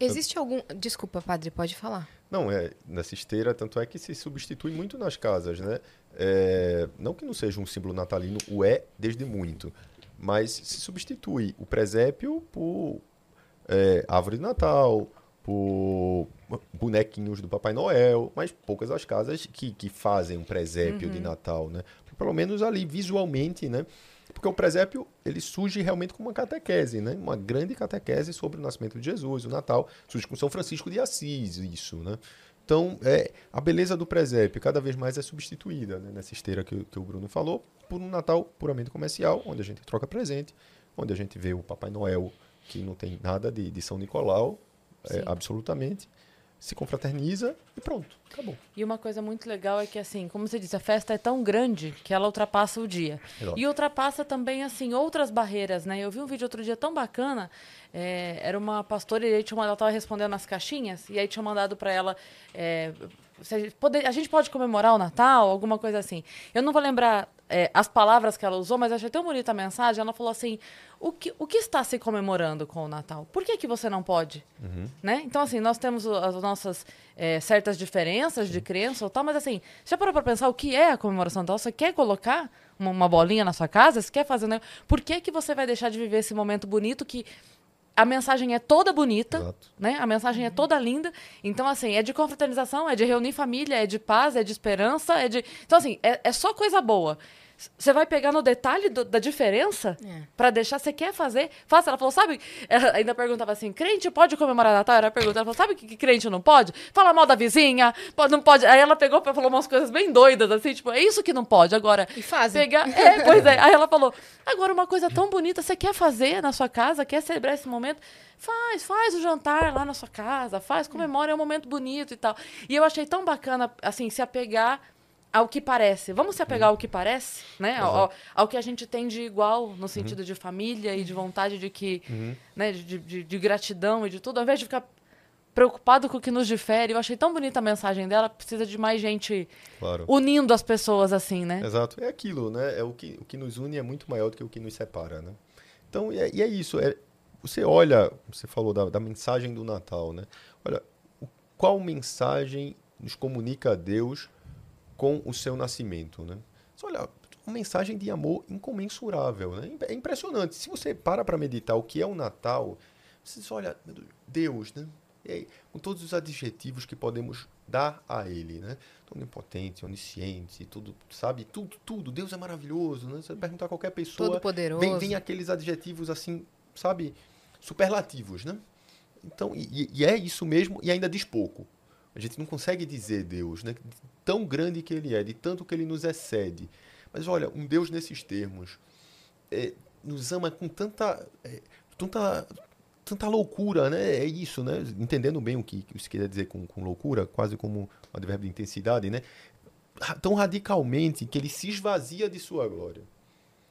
[0.00, 0.60] Existe algum.
[0.76, 2.08] Desculpa, padre, pode falar.
[2.30, 5.80] Não, é nessa esteira, tanto é que se substitui muito nas casas, né?
[6.14, 9.72] É, não que não seja um símbolo natalino, o é desde muito,
[10.18, 13.00] mas se substitui o presépio por
[13.66, 15.08] é, árvore de Natal,
[15.42, 16.28] por
[16.72, 21.14] bonequinhos do Papai Noel, mas poucas as casas que, que fazem um presépio uhum.
[21.14, 21.82] de Natal, né?
[22.18, 23.86] Pelo menos ali visualmente, né?
[24.32, 27.12] Porque o presépio, ele surge realmente como uma catequese, né?
[27.12, 29.88] Uma grande catequese sobre o nascimento de Jesus, o Natal.
[30.06, 32.18] Surge com São Francisco de Assis, isso, né?
[32.64, 36.10] Então, é, a beleza do presépio cada vez mais é substituída, né?
[36.12, 39.80] nessa esteira que, que o Bruno falou, por um Natal puramente comercial, onde a gente
[39.80, 40.54] troca presente,
[40.94, 42.30] onde a gente vê o Papai Noel,
[42.68, 44.58] que não tem nada de, de São Nicolau,
[45.08, 46.10] é, absolutamente,
[46.58, 48.56] se confraterniza e pronto, acabou.
[48.76, 51.42] E uma coisa muito legal é que, assim, como você disse, a festa é tão
[51.42, 53.20] grande que ela ultrapassa o dia.
[53.40, 53.58] Exato.
[53.58, 56.00] E ultrapassa também, assim, outras barreiras, né?
[56.00, 57.50] Eu vi um vídeo outro dia tão bacana,
[57.94, 61.42] é, era uma pastora e aí tinha, ela estava respondendo nas caixinhas, e aí tinha
[61.42, 62.16] mandado para ela...
[62.54, 62.92] É,
[64.06, 66.22] a, gente pode comemorar o Natal, alguma coisa assim.
[66.54, 69.54] Eu não vou lembrar é, as palavras que ela usou, mas achei tão bonita a
[69.54, 70.00] mensagem.
[70.00, 70.58] Ela falou assim:
[71.00, 73.26] o que, o que está se comemorando com o Natal?
[73.32, 74.44] Por que, que você não pode?
[75.02, 75.22] Né?
[75.24, 76.84] Então, assim, nós temos as nossas
[77.16, 80.74] é, certas diferenças de crença ou tal, mas assim, já parou para pensar o que
[80.74, 81.58] é a comemoração do Natal?
[81.58, 84.02] Você quer colocar uma, uma bolinha na sua casa?
[84.02, 84.46] Você quer fazer.
[84.46, 84.84] um negócio?
[84.86, 87.24] Por que, que você vai deixar de viver esse momento bonito que
[87.98, 89.68] a mensagem é toda bonita, Exato.
[89.76, 89.96] né?
[89.98, 91.12] A mensagem é toda linda.
[91.42, 95.14] Então, assim, é de confraternização, é de reunir família, é de paz, é de esperança,
[95.14, 95.44] é de.
[95.66, 97.18] Então, assim, é, é só coisa boa.
[97.76, 100.22] Você vai pegar no detalhe do- da diferença É.
[100.36, 100.78] pra deixar.
[100.78, 101.50] Você quer fazer?
[101.66, 101.90] Faça.
[101.90, 102.40] Ela falou, sabe?
[102.68, 104.94] Ela ainda perguntava assim: crente pode comemorar Natal?
[104.94, 105.40] Era a pergunta.
[105.40, 106.72] Ela falou, sabe o que, que crente não pode?
[106.94, 108.64] Fala mal da vizinha, pode, não pode.
[108.64, 111.44] Aí ela pegou e falou umas coisas bem doidas, assim, tipo, é isso que não
[111.44, 111.74] pode.
[111.74, 112.62] Agora, E fazem.
[112.62, 112.88] pegar.
[112.96, 113.58] É, pois é.
[113.58, 114.14] Aí ela falou:
[114.46, 118.00] agora uma coisa tão bonita, você quer fazer na sua casa, quer celebrar esse momento?
[118.38, 122.16] Faz, faz o jantar lá na sua casa, faz, comemora, é um momento bonito e
[122.16, 122.36] tal.
[122.68, 124.80] E eu achei tão bacana, assim, se apegar
[125.32, 126.12] ao que parece.
[126.12, 127.76] Vamos se apegar ao que parece, né?
[127.76, 131.12] Ao, ao- ao que a gente tem de igual, no sentido de família e de
[131.12, 132.02] vontade de que,
[132.56, 134.88] né, de, de, de gratidão e de tudo, ao invés de ficar
[135.54, 136.92] preocupado com o que nos difere.
[136.92, 139.48] Eu achei tão bonita a mensagem dela, precisa de mais gente
[139.80, 140.04] Claro.
[140.08, 141.60] unindo as pessoas assim, né?
[141.64, 142.02] Exato.
[142.02, 142.78] É aquilo, né?
[142.78, 144.74] É o que, o que nos une é muito maior do que o que nos
[144.74, 145.32] separa, né?
[145.90, 146.78] Então, e é, e é isso.
[146.78, 146.94] É,
[147.42, 150.24] você olha, você falou da, da mensagem do Natal, né?
[150.64, 150.80] Olha,
[151.20, 151.26] o-
[151.56, 154.28] qual mensagem nos comunica a Deus
[154.98, 156.36] com o seu nascimento, né?
[156.82, 157.08] Olha,
[157.46, 159.70] uma mensagem de amor incomensurável, né?
[159.82, 160.56] É impressionante.
[160.56, 162.76] Se você para para meditar o que é o Natal,
[163.24, 163.76] você diz, olha,
[164.26, 164.86] Deus, né?
[165.26, 168.76] Aí, com todos os adjetivos que podemos dar a ele, né?
[169.14, 171.44] Onipotente, onisciente, tudo, sabe?
[171.44, 172.10] Tudo, tudo.
[172.10, 173.22] Deus é maravilhoso, né?
[173.22, 174.80] Você perguntar a qualquer pessoa, Todo-poderoso.
[174.80, 176.44] vem, vem aqueles adjetivos assim,
[176.74, 177.14] sabe?
[177.60, 178.58] Superlativos, né?
[179.24, 181.66] Então, e, e é isso mesmo, e ainda diz pouco.
[182.14, 183.72] A gente não consegue dizer Deus, né?
[183.72, 186.68] De Tão grande que ele é, de tanto que ele nos excede.
[187.12, 188.78] Mas olha, um Deus nesses termos
[189.50, 189.72] é,
[190.04, 191.62] nos ama com tanta, é,
[191.96, 192.46] tanta,
[193.04, 194.16] tanta loucura, né?
[194.16, 194.84] É isso, né?
[194.98, 198.50] Entendendo bem o que, isso quer dizer com, com loucura, quase como um advérbio de
[198.50, 199.22] intensidade, né?
[200.20, 203.02] Tão radicalmente que ele se esvazia de sua glória.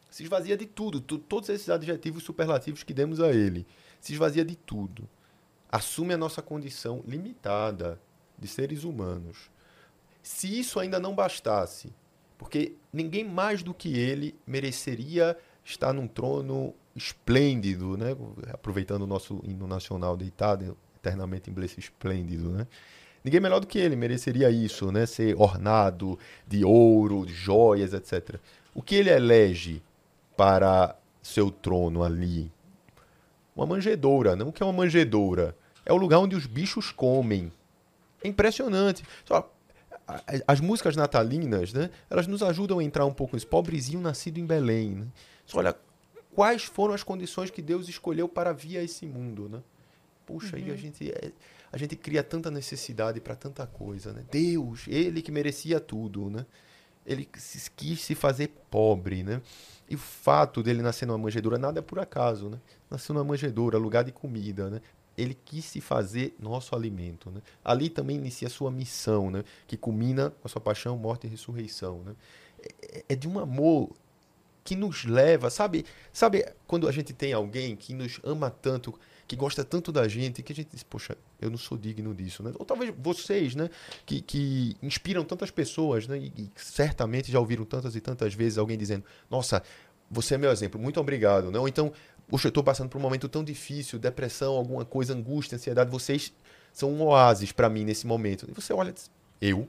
[0.10, 3.66] Se esvazia de tudo, tu- todos esses adjetivos superlativos que demos a ele.
[4.02, 5.08] Se esvazia de tudo.
[5.72, 8.00] Assume a nossa condição limitada
[8.38, 9.50] de seres humanos.
[10.22, 11.94] Se isso ainda não bastasse,
[12.38, 18.16] porque ninguém mais do que ele mereceria estar num trono esplêndido, né?
[18.52, 22.50] aproveitando o nosso hino nacional deitado eternamente em berço esplêndido.
[22.50, 22.68] Né?
[23.24, 25.06] Ninguém melhor do que ele mereceria isso, né?
[25.06, 26.18] ser ornado
[26.48, 28.40] de ouro, de joias, etc.
[28.74, 29.82] O que ele elege
[30.36, 32.52] para seu trono ali?
[33.56, 34.36] Uma manjedoura.
[34.36, 35.56] Não que é uma manjedoura?
[35.86, 37.52] É o lugar onde os bichos comem.
[38.24, 39.04] É impressionante.
[39.26, 39.54] Só,
[40.48, 41.90] as músicas natalinas, né?
[42.10, 44.92] Elas nos ajudam a entrar um pouco nesse pobrezinho nascido em Belém.
[44.96, 45.08] Né?
[45.46, 45.76] Só olha
[46.34, 49.62] quais foram as condições que Deus escolheu para vir a esse mundo, né?
[50.26, 51.32] Puxa, aí a gente é-
[51.72, 54.24] a gente cria tanta necessidade para tanta coisa, né?
[54.32, 56.46] Deus, ele que merecia tudo, né?
[57.06, 59.42] Ele se- quis se fazer pobre, né?
[59.90, 62.60] E o fato dele nascer numa manjedoura nada é por acaso, né?
[62.90, 64.82] Nasceu numa manjedoura, lugar de comida, né?
[65.18, 67.42] Ele quis se fazer nosso alimento, né?
[67.66, 69.44] Ali também inicia sua missão, né?
[69.66, 72.16] Que culmina com a sua paixão, morte e ressurreição, né?
[72.82, 73.90] É- É de um amor
[74.64, 75.86] que nos leva, sabe?
[76.12, 78.94] Sabe quando a gente tem alguém que nos ama tanto,
[79.26, 82.44] que gosta tanto da gente, que a gente diz, poxa, eu não sou digno disso,
[82.44, 82.52] né?
[82.60, 83.70] Ou talvez vocês, né?
[84.06, 86.18] Que, que inspiram tantas pessoas, né?
[86.18, 89.64] E, e certamente já ouviram tantas e tantas vezes alguém dizendo, nossa,
[90.12, 91.60] você é meu exemplo, muito obrigado, né?
[91.60, 91.92] Ou então,
[92.28, 96.34] poxa, eu estou passando por um momento tão difícil, depressão, alguma coisa, angústia, ansiedade, vocês
[96.74, 98.48] são um oásis para mim nesse momento.
[98.50, 99.10] E você olha e diz,
[99.42, 99.68] eu?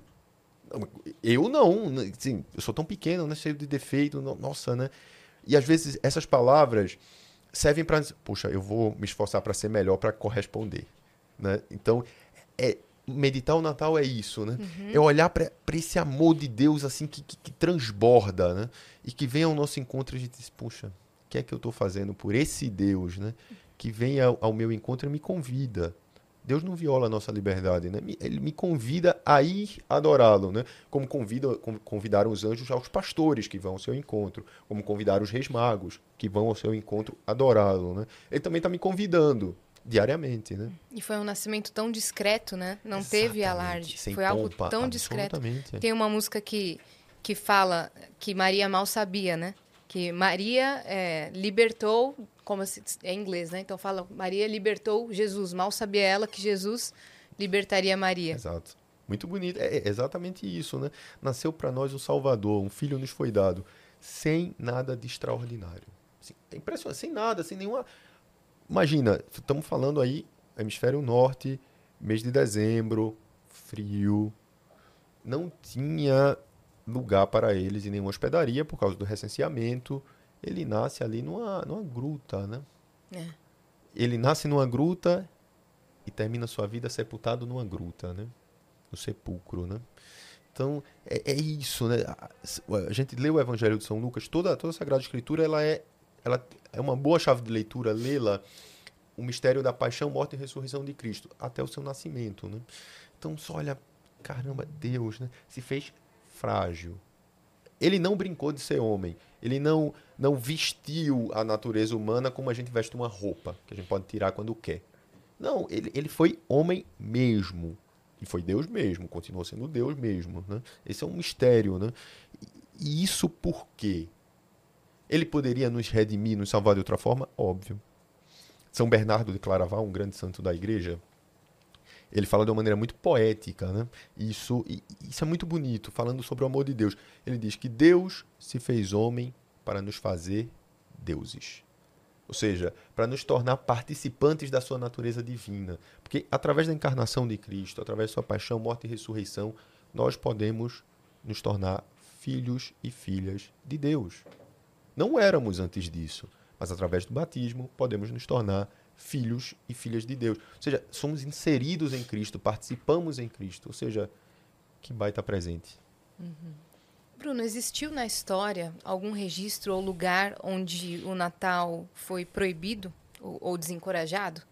[1.23, 3.35] Eu não, assim, eu sou tão pequeno, né?
[3.35, 4.91] cheio de defeito, no- nossa, né?
[5.47, 6.99] E às vezes essas palavras
[7.53, 10.85] servem para, poxa, eu vou me esforçar para ser melhor para corresponder,
[11.39, 11.63] né?
[11.71, 12.05] Então,
[12.59, 14.59] é meditar o Natal é isso, né?
[14.93, 18.71] É olhar para esse amor de Deus assim que, que, que transborda, né?
[19.03, 20.93] E que vem ao nosso encontro e a gente diz, poxa,
[21.29, 23.35] que é que eu estou fazendo por esse Deus, né?
[23.77, 25.95] Que vem ao, ao meu encontro e me convida.
[26.49, 28.01] Deus não viola a nossa liberdade, né?
[28.19, 30.65] Ele me convida a ir adorá-lo, né?
[30.91, 35.23] Como convida, como convidaram os anjos aos pastores que vão ao seu encontro, como convidaram
[35.23, 38.07] os reis magos que vão ao seu encontro adorá-lo, né?
[38.31, 39.55] Ele também está me convidando
[39.85, 40.71] diariamente, né?
[40.91, 42.79] E foi um nascimento tão discreto, né?
[42.83, 43.99] Não teve Exatamente, alarde.
[43.99, 45.39] sem Foi algo pompa, tão discreto.
[45.79, 46.81] Tem uma música que,
[47.23, 49.55] que fala que Maria mal sabia, né?
[49.89, 52.15] Que Maria é, libertou,
[52.45, 53.61] como se, é em inglês, né?
[53.61, 55.55] Então fala, Maria libertou Jesus.
[55.55, 56.93] Mal sabia ela que Jesus
[57.39, 58.35] libertaria Maria.
[58.35, 58.77] Exato.
[59.09, 59.59] Muito bonito.
[59.59, 60.91] É é exatamente isso, né?
[61.23, 63.65] Nasceu para nós o Salvador, um filho nos foi dado,
[63.99, 65.89] sem nada de extraordinário.
[66.21, 67.87] Assim, é impressionante, sem nada, sem nenhuma.
[68.69, 70.27] Imagina, estamos falando aí,
[70.59, 71.59] hemisfério norte,
[71.99, 73.17] mês de dezembro,
[73.49, 74.31] frio.
[75.25, 76.37] Não tinha
[76.89, 80.03] lugar para eles em nenhuma hospedaria por causa do recenseamento.
[80.43, 82.61] Ele nasce ali numa, numa gruta, né?
[83.13, 83.27] É.
[83.95, 85.29] Ele nasce numa gruta
[86.07, 88.27] e termina sua vida sepultado numa gruta, né?
[88.91, 89.81] No sepulcro, né?
[90.53, 92.05] Então, é, é isso, né?
[92.07, 92.31] A,
[92.89, 95.85] a gente lê o Evangelho de São Lucas, toda, toda a Sagrada Escritura, ela é,
[96.25, 98.41] ela é uma boa chave de leitura, lê-la,
[99.17, 102.61] o mistério da paixão, morte e ressurreição de Cristo, até o seu nascimento, né?
[103.19, 103.79] Então, só olha,
[104.23, 105.29] caramba, Deus, né?
[105.49, 105.93] Se fez
[106.39, 106.99] frágil.
[107.81, 109.17] Ele não brincou de ser homem.
[109.43, 113.77] Ele não, não vestiu a natureza humana como a gente veste uma roupa, que a
[113.77, 114.83] gente pode tirar quando quer.
[115.39, 117.77] Não, ele, ele foi homem mesmo.
[118.21, 120.45] E foi Deus mesmo, continuou sendo Deus mesmo.
[120.49, 120.61] Né?
[120.85, 121.79] Esse é um mistério.
[121.79, 121.93] Né?
[122.81, 124.09] E isso por quê?
[125.09, 127.29] Ele poderia nos redimir, nos salvar de outra forma?
[127.37, 127.81] Óbvio.
[128.73, 131.01] São Bernardo de Claraval, um grande santo da igreja,
[132.11, 133.87] ele fala de uma maneira muito poética, né?
[134.17, 134.65] Isso,
[135.09, 136.97] isso é muito bonito, falando sobre o amor de Deus.
[137.27, 139.35] Ele diz que Deus se fez homem
[139.65, 140.49] para nos fazer
[140.99, 141.63] deuses.
[142.27, 145.79] Ou seja, para nos tornar participantes da sua natureza divina.
[146.03, 149.55] Porque através da encarnação de Cristo, através da sua paixão, morte e ressurreição,
[149.95, 150.85] nós podemos
[151.25, 151.83] nos tornar
[152.21, 154.25] filhos e filhas de Deus.
[154.95, 156.29] Não éramos antes disso,
[156.59, 158.69] mas através do batismo podemos nos tornar
[158.99, 160.37] filhos e filhas de Deus.
[160.37, 163.69] Ou seja, somos inseridos em Cristo, participamos em Cristo.
[163.69, 164.11] Ou seja,
[164.83, 165.79] que baita presente.
[167.17, 173.57] Bruno, existiu na história algum registro ou lugar onde o Natal foi proibido ou, ou
[173.59, 174.43] desencorajado?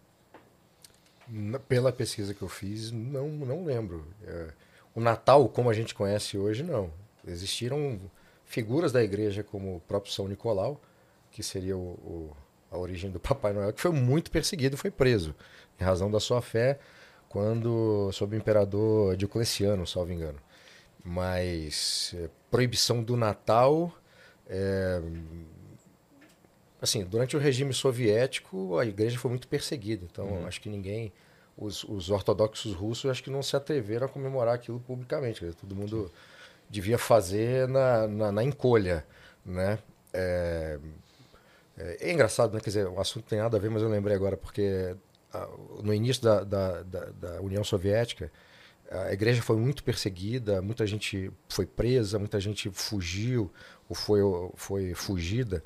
[1.27, 4.05] Na- Pela pesquisa que eu fiz, não, não lembro.
[4.23, 4.49] É,
[4.95, 6.91] o Natal, como a gente conhece hoje, não.
[7.25, 7.99] Existiram
[8.45, 10.79] figuras da igreja, como o próprio São Nicolau,
[11.31, 12.37] que seria o, o-
[12.71, 15.35] a origem do Papai Noel, que foi muito perseguido e foi preso,
[15.79, 16.79] em razão da sua fé,
[17.29, 20.39] quando sob o imperador Diocleciano, salvo engano.
[21.03, 23.93] Mas é, proibição do Natal.
[24.49, 25.01] é,
[26.81, 30.05] assim, durante o regime soviético, a igreja foi muito perseguida.
[30.09, 31.11] Então, acho que ninguém,
[31.57, 35.39] os, os ortodoxos russos, acho que não se atreveram a comemorar aquilo publicamente.
[35.39, 36.11] dizer, Todo mundo
[36.69, 39.05] devia fazer na, na, na encolha,
[39.45, 39.79] né?
[40.13, 40.79] É,
[41.77, 42.59] é, é engraçado, né?
[42.59, 44.95] Quer dizer, o assunto tem nada a ver, mas eu lembrei agora, porque
[45.33, 45.47] ah,
[45.83, 48.31] no início da, da, da, da União Soviética,
[48.89, 53.51] a igreja foi muito perseguida, muita gente foi presa, muita gente fugiu
[53.89, 54.21] ou foi,
[54.55, 55.61] foi fugida.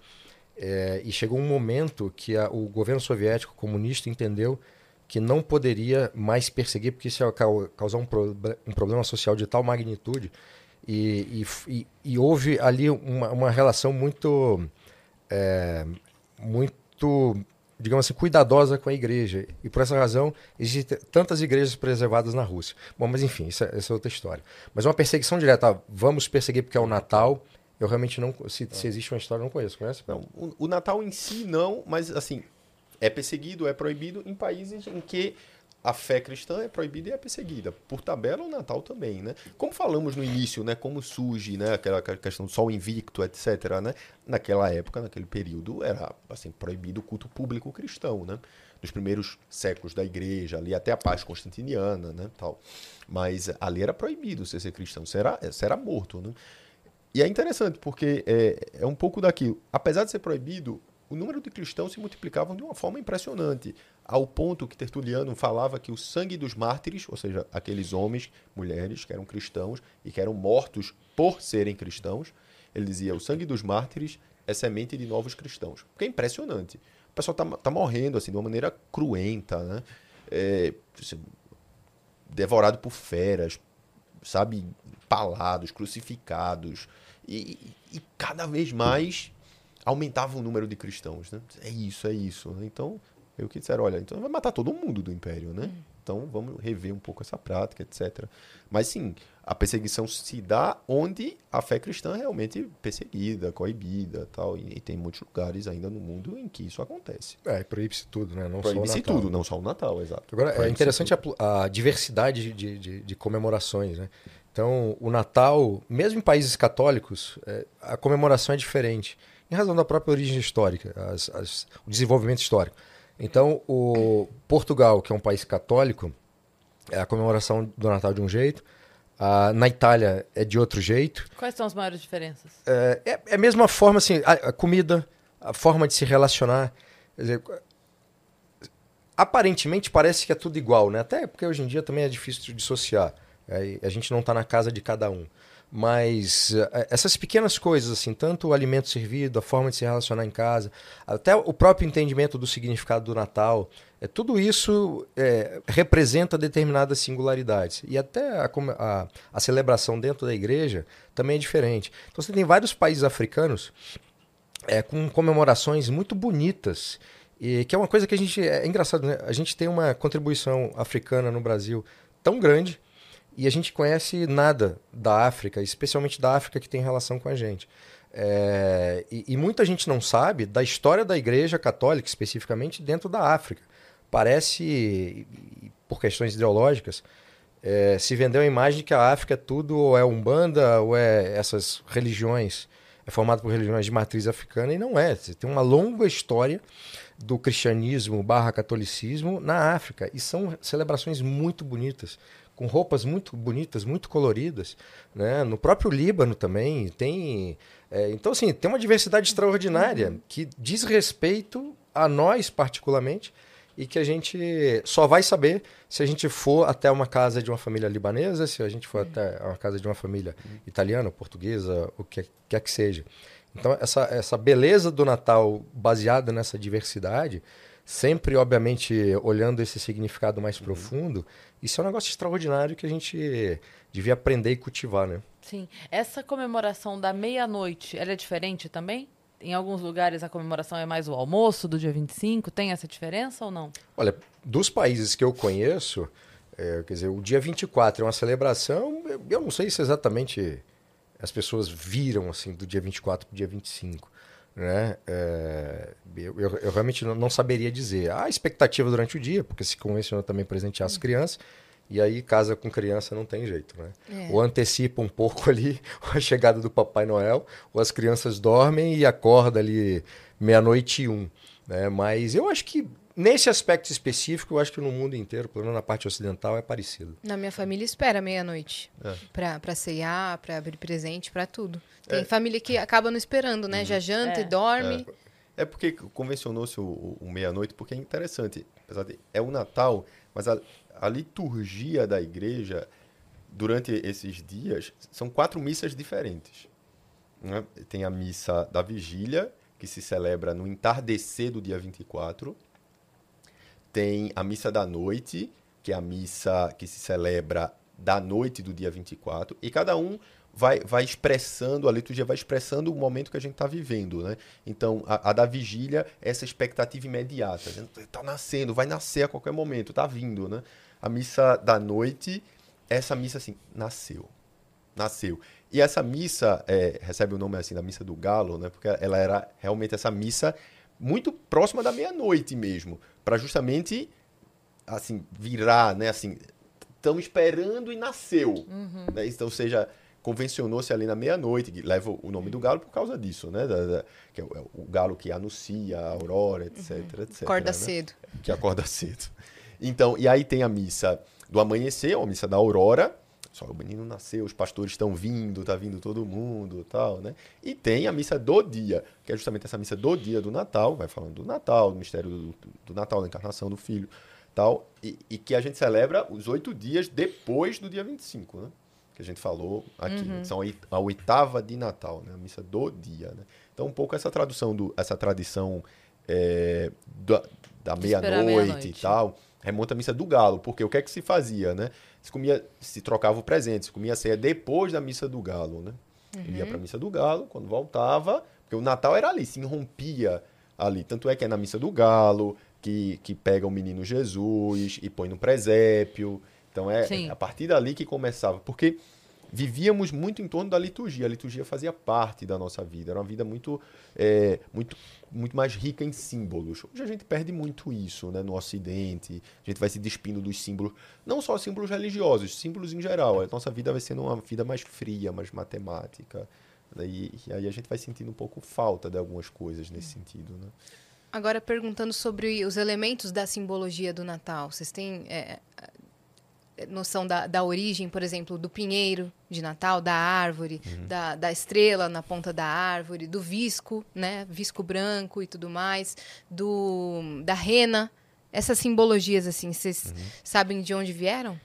[0.57, 4.59] É, e chegou um momento que a- o governo soviético comunista entendeu
[5.07, 9.35] que não poderia mais perseguir, porque isso ia cau- causar um, proble- um problema social
[9.35, 10.31] de tal magnitude.
[10.87, 14.67] E, e e- e houve ali uma, uma relação muito,
[15.31, 15.85] é,
[16.37, 17.37] muito,
[17.79, 19.47] digamos assim, cuidadosa com a igreja.
[19.63, 22.75] E por essa razão, existem tantas igrejas preservadas na Rússia.
[22.97, 24.43] Bom, mas enfim, é, essa é outra história.
[24.75, 27.43] Mas uma perseguição direta, ah, vamos perseguir porque é o Natal,
[27.79, 28.35] eu realmente não.
[28.47, 29.77] Se, se existe uma história, eu não conheço.
[29.77, 30.03] Conhece?
[30.07, 32.43] Não, o, o Natal em si não, mas assim,
[32.99, 35.35] é perseguido, é proibido em países em que
[35.83, 37.71] a fé cristã é proibida e é perseguida.
[37.71, 39.35] Por tabela, o Natal também, né?
[39.57, 40.75] Como falamos no início, né?
[40.75, 41.73] Como surge, né?
[41.73, 43.93] Aquela questão do sol invicto, etc, né?
[44.25, 48.37] Naquela época, naquele período, era, assim, proibido o culto público cristão, né?
[48.81, 52.29] Nos primeiros séculos da igreja, ali até a paz constantiniana, né?
[52.37, 52.59] Tal.
[53.07, 56.33] Mas ali era proibido você ser cristão, você era, você era morto, né?
[57.13, 59.61] E é interessante, porque é, é um pouco daquilo.
[59.73, 60.81] Apesar de ser proibido,
[61.11, 65.77] o número de cristãos se multiplicavam de uma forma impressionante, ao ponto que Tertuliano falava
[65.77, 70.21] que o sangue dos mártires, ou seja, aqueles homens, mulheres que eram cristãos e que
[70.21, 72.33] eram mortos por serem cristãos,
[72.73, 75.83] ele dizia: o sangue dos mártires é semente de novos cristãos.
[75.91, 76.77] Porque é impressionante.
[76.77, 79.83] O pessoal tá, tá morrendo assim de uma maneira cruenta, né?
[80.31, 81.21] É, assim,
[82.29, 83.59] devorado por feras,
[84.23, 84.65] sabe,
[85.09, 86.87] palados, crucificados.
[87.27, 89.29] E, e cada vez mais
[89.85, 91.31] aumentava o número de cristãos.
[91.31, 91.39] Né?
[91.63, 92.55] É isso, é isso.
[92.61, 92.99] Então,
[93.37, 95.69] eu que disseram, olha, então vai matar todo mundo do império, né?
[96.03, 98.25] Então vamos rever um pouco essa prática, etc.
[98.71, 99.13] Mas sim,
[99.43, 104.57] a perseguição se dá onde a fé cristã é realmente perseguida, coibida tal.
[104.57, 107.37] E, e tem muitos lugares ainda no mundo em que isso acontece.
[107.45, 108.47] É, proíbe-se tudo, né?
[108.47, 109.15] Não só o Proíbe-se Natal.
[109.15, 110.23] tudo, não só o Natal, exato.
[110.35, 114.09] Agora, é interessante a, a diversidade de, de- de comemorações, né?
[114.51, 119.17] Então, o Natal, mesmo em países católicos, é, a comemoração é diferente,
[119.51, 122.75] em razão da própria origem histórica, as- as- o desenvolvimento histórico.
[123.19, 126.11] Então, o Portugal, que é um país católico,
[126.89, 128.63] é a comemoração do Natal de um jeito,
[129.23, 131.27] Ah, na Itália é de outro jeito.
[131.37, 132.51] Quais são as maiores diferenças?
[132.65, 135.07] É, é, é a mesma forma, assim, a, a comida,
[135.39, 136.73] a forma de se relacionar.
[137.15, 137.39] Dizer,
[139.15, 140.99] aparentemente parece que é tudo igual, né?
[141.01, 143.13] Até porque hoje em dia também é difícil de dissociar.
[143.47, 145.27] É, a gente não está na casa de cada um.
[145.71, 150.25] Mas é, essas pequenas coisas, assim, tanto o alimento servido, a forma de se relacionar
[150.25, 150.69] em casa,
[151.07, 153.69] até o próprio entendimento do significado do Natal,
[154.01, 157.83] é, tudo isso é, representa determinadas singularidades.
[157.87, 161.89] E até a, a, a, celebração dentro da igreja também é diferente.
[162.11, 163.71] Então você tem vários países africanos
[164.67, 166.99] é, com comemorações muito bonitas.
[167.39, 168.41] E que é uma coisa que a gente.
[168.41, 169.17] É engraçado, né?
[169.25, 171.83] A gente tem uma contribuição africana no Brasil
[172.21, 172.79] tão grande
[173.41, 177.33] e a gente conhece nada da África, especialmente da África que tem relação com a
[177.33, 177.67] gente.
[178.13, 183.33] É, e, e, muita gente não sabe da história da Igreja Católica, especificamente dentro da
[183.33, 183.63] África.
[184.11, 185.25] Parece,
[185.87, 187.03] por questões ideológicas,
[187.63, 190.95] é, se vendeu a imagem de que a África é tudo, ou é Umbanda, ou
[190.95, 192.69] é essas religiões,
[193.07, 195.15] é formado por religiões de matriz africana, e não é.
[195.15, 196.61] Você tem uma longa história
[197.17, 200.11] do cristianismo barra catolicismo na África.
[200.13, 202.19] E são celebrações muito bonitas,
[202.61, 204.77] com roupas muito bonitas, muito coloridas.
[205.15, 205.43] Né?
[205.43, 207.57] No próprio Líbano também tem.
[207.89, 213.33] É, então, assim, tem uma diversidade extraordinária que diz respeito a nós, particularmente,
[213.75, 214.39] e que a gente
[214.85, 218.61] só vai saber se a gente for até uma casa de uma família libanesa, se
[218.61, 220.35] a gente for até uma casa de uma família
[220.67, 223.03] italiana, portuguesa, o que quer que seja.
[223.55, 227.41] Então, essa, essa beleza do Natal baseada nessa diversidade,
[227.83, 228.93] sempre, obviamente,
[229.23, 230.65] olhando esse significado mais uhum.
[230.65, 231.25] profundo,
[231.61, 233.59] isso é um negócio extraordinário que a gente
[233.91, 235.21] devia aprender e cultivar, né?
[235.41, 235.67] Sim.
[235.89, 239.07] Essa comemoração da meia-noite, ela é diferente também?
[239.39, 243.43] Em alguns lugares a comemoração é mais o almoço do dia 25, tem essa diferença
[243.43, 243.71] ou não?
[243.97, 246.07] Olha, dos países que eu conheço,
[246.57, 250.61] é, quer dizer, o dia 24 é uma celebração, eu não sei se exatamente
[251.19, 254.11] as pessoas viram assim do dia 24 para o dia 25.
[254.55, 254.97] Né?
[255.07, 258.11] É, eu, eu, eu, realmente não, não, saberia dizer.
[258.11, 261.39] Há expectativa durante o dia, porque se convencionou também presentear as crianças,
[261.89, 263.75] e aí casa com criança não tem jeito.
[263.77, 263.91] Né?
[264.09, 264.29] É.
[264.31, 265.79] Ou antecipa um pouco ali
[266.13, 270.03] a chegada do Papai Noel, ou as crianças dormem e acorda ali
[270.39, 271.29] meia-noite e um.
[271.67, 271.87] Né?
[271.89, 272.87] Mas eu acho que
[273.21, 276.61] Nesse aspecto específico, eu acho que no mundo inteiro, pelo menos na parte ocidental, é
[276.61, 277.15] parecido.
[277.21, 279.15] Na minha família espera meia-noite é.
[279.31, 281.79] para ceiar, para abrir presente, para tudo.
[282.07, 282.25] Tem é.
[282.25, 283.81] família que acaba não esperando, né?
[283.81, 283.85] Uhum.
[283.85, 284.41] Já janta é.
[284.41, 285.05] e dorme.
[285.55, 288.65] É, é porque convencionou-se o, o meia-noite, porque é interessante.
[288.85, 290.03] Apesar de, é o Natal,
[290.33, 290.59] mas a,
[290.99, 292.87] a liturgia da igreja,
[293.51, 296.67] durante esses dias, são quatro missas diferentes.
[297.39, 297.63] Né?
[297.87, 302.57] Tem a missa da vigília, que se celebra no entardecer do dia 24
[303.91, 305.51] tem a missa da noite,
[305.83, 310.17] que é a missa que se celebra da noite do dia 24, e cada um
[310.53, 314.37] vai, vai expressando, a liturgia vai expressando o momento que a gente está vivendo, né?
[314.65, 319.53] Então, a, a, da vigília é essa expectativa imediata, está nascendo, vai nascer a qualquer
[319.53, 320.63] momento, está vindo, né?
[321.01, 322.43] A missa da noite,
[322.89, 324.27] essa missa assim, nasceu,
[324.95, 325.39] nasceu.
[325.71, 328.69] E essa missa é, recebe o nome assim da missa do galo, né?
[328.69, 330.53] Porque ela era realmente essa missa
[331.01, 334.09] muito próxima da meia-noite mesmo, para justamente
[334.85, 336.37] assim virar, né, assim,
[336.95, 339.05] estão esperando e nasceu, uhum.
[339.13, 339.25] né?
[339.25, 339.89] Então, ou seja,
[340.21, 343.65] convencionou-se ali na meia-noite, que leva o nome do galo por causa disso, né?
[343.65, 347.23] Da, da, que é o, é o, galo que anuncia a aurora, etc, uhum.
[347.23, 347.43] etc.
[347.43, 347.73] Acorda né?
[347.73, 348.13] cedo.
[348.43, 349.25] Que acorda cedo.
[349.79, 353.15] Então, e aí tem a missa do amanhecer, a missa da aurora,
[353.51, 357.35] só o menino nasceu, os pastores estão vindo, tá vindo todo mundo, tal, né?
[357.61, 360.95] E tem a missa do dia, que é justamente essa missa do dia do Natal,
[360.95, 364.07] vai falando do Natal, do mistério do, do Natal, da encarnação do Filho,
[364.55, 368.69] tal, e, e, que a gente celebra os oito dias depois do dia 25, né?
[369.13, 370.23] Que a gente falou aqui.
[370.23, 370.45] Uhum.
[370.45, 372.33] São a oitava de Natal, né?
[372.33, 373.43] A missa do dia, né?
[373.73, 375.83] Então, um pouco essa tradução, do, essa tradição
[376.25, 377.43] é, da,
[377.83, 381.11] da meia-noite meia e tal, remonta à missa do galo, porque o que é que
[381.11, 381.91] se fazia, né?
[382.21, 385.81] Se comia, se trocava o presente, se comia a ceia depois da missa do galo,
[385.81, 385.93] né?
[386.35, 386.43] Uhum.
[386.47, 389.59] Ele ia para a missa do galo, quando voltava, porque o Natal era ali, se
[389.59, 390.43] irrompia
[390.77, 391.03] ali.
[391.03, 395.09] Tanto é que é na missa do galo que, que pega o menino Jesus e
[395.09, 396.41] põe no presépio.
[396.71, 398.59] Então é, é a partir dali que começava.
[398.59, 398.97] Porque
[399.51, 401.25] vivíamos muito em torno da liturgia.
[401.25, 403.11] A liturgia fazia parte da nossa vida.
[403.11, 403.81] Era uma vida muito,
[404.15, 404.95] é, muito,
[405.31, 406.83] muito mais rica em símbolos.
[406.85, 409.41] Hoje a gente perde muito isso né, no Ocidente.
[409.65, 410.93] A gente vai se despindo dos símbolos,
[411.25, 413.41] não só símbolos religiosos, símbolos em geral.
[413.41, 416.47] A nossa vida vai sendo uma vida mais fria, mais matemática.
[416.95, 420.13] Né, e, e aí a gente vai sentindo um pouco falta de algumas coisas nesse
[420.13, 420.53] sentido.
[420.53, 420.67] Né?
[421.31, 424.71] Agora, perguntando sobre os elementos da simbologia do Natal.
[424.71, 425.25] Vocês têm.
[425.29, 425.59] É,
[426.89, 431.07] noção da, da origem, por exemplo, do pinheiro de Natal, da árvore, Uhum.
[431.07, 434.45] da, da estrela na ponta da árvore, do visco, né?
[434.49, 436.15] Visco branco e tudo mais,
[436.49, 438.09] do da rena.
[438.53, 440.23] Essas simbologias, assim, vocês Uhum.
[440.43, 441.59] sabem de onde vieram?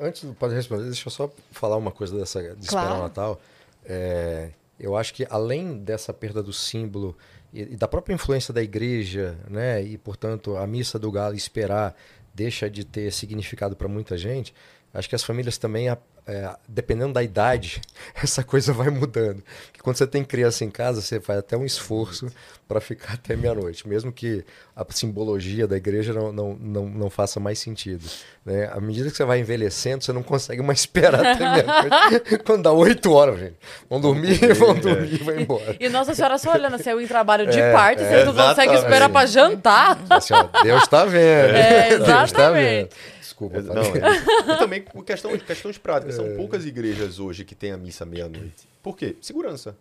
[0.00, 2.98] Antes do pode responder, deixa eu só falar uma coisa dessa de esperar Claro.
[2.98, 3.40] o Natal.
[3.84, 7.16] É, eu acho que além dessa perda do símbolo
[7.54, 11.94] e, e da própria influência da igreja, né, e portanto a missa do galo esperar
[12.36, 14.54] deixa de ter significado para muita gente,
[14.98, 17.80] acho que as famílias também, é, dependendo da idade,
[18.22, 19.42] essa coisa vai mudando.
[19.66, 22.26] Porque quando você tem criança em casa, você faz até um esforço
[22.66, 24.44] para ficar até meia-noite, mesmo que
[24.74, 28.04] a simbologia da igreja não, não, não, não faça mais sentido.
[28.44, 28.68] Né?
[28.72, 32.38] À medida que você vai envelhecendo, você não consegue mais esperar até meia-noite.
[32.44, 33.54] Quando dá oito horas, gente,
[33.88, 35.76] vão dormir, vão dormir e vai embora.
[35.78, 38.74] E Nossa Senhora só olhando eu em trabalho de É, parto, é, vocês não exatamente.
[38.76, 39.98] esperar pra jantar.
[40.10, 41.54] Assim, ó, Deus está vendo.
[41.56, 42.64] É, Deus tá exatamente.
[42.64, 43.15] vendo.
[43.26, 43.60] Desculpa.
[43.62, 44.02] Não, Fábio.
[44.04, 44.54] é.
[44.54, 46.18] E também questão, questões práticas.
[46.18, 46.22] É.
[46.22, 48.68] São poucas igrejas hoje que têm a missa meia-noite.
[48.82, 49.16] Por quê?
[49.20, 49.76] Segurança.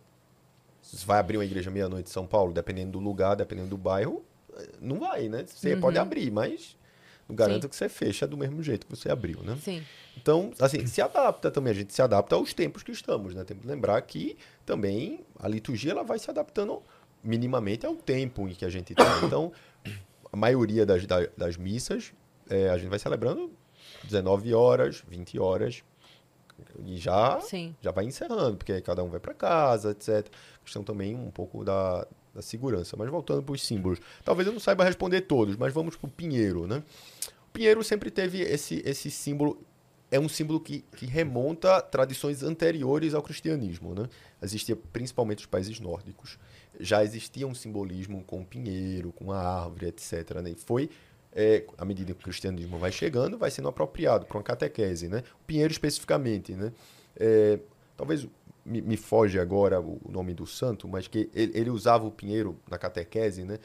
[0.81, 3.77] Se você vai abrir uma igreja meia-noite em São Paulo, dependendo do lugar, dependendo do
[3.77, 4.23] bairro,
[4.57, 5.45] eh, não vai, né?
[5.47, 6.77] Você pode abrir, mas
[7.27, 7.69] não garanto Sim.
[7.69, 9.57] que você fecha do mesmo jeito que você abriu, né?
[9.63, 9.83] Sim.
[10.15, 13.43] Então, assim, se adapta também, a gente se adapta aos tempos que estamos, né?
[13.43, 16.81] Temos que lembrar que também a liturgia ela vai se adaptando
[17.23, 19.21] minimamente ao tempo em que a gente está.
[19.25, 19.51] Então,
[20.31, 22.13] a maioria das, da- das missas
[22.49, 23.51] é, a gente vai celebrando
[24.03, 25.83] 19 horas, 20 horas,
[26.85, 27.75] e já, Sim.
[27.81, 30.27] já vai encerrando, porque cada um vai para casa, etc.
[30.63, 32.95] Questão também um pouco da, da segurança.
[32.97, 33.99] Mas voltando para os símbolos.
[34.23, 36.83] Talvez eu não saiba responder todos, mas vamos para o pinheiro, né?
[37.47, 39.61] O pinheiro sempre teve esse, esse símbolo.
[40.11, 44.07] É um símbolo que, que remonta a tradições anteriores ao cristianismo, né?
[44.41, 46.37] Existia principalmente nos países nórdicos.
[46.79, 50.41] Já existia um simbolismo com o pinheiro, com a árvore, etc.
[50.41, 50.51] Né?
[50.51, 50.89] E foi
[51.35, 55.21] é, à medida que o cristianismo vai chegando, vai sendo apropriado para uma catequese, né?
[55.41, 56.71] O Pinheiro especificamente, né?
[57.17, 57.59] É,
[57.97, 58.25] talvez
[58.65, 62.57] me, me foge agora o nome do santo, mas que ele, ele usava o pinheiro
[62.69, 63.59] na catequese, né?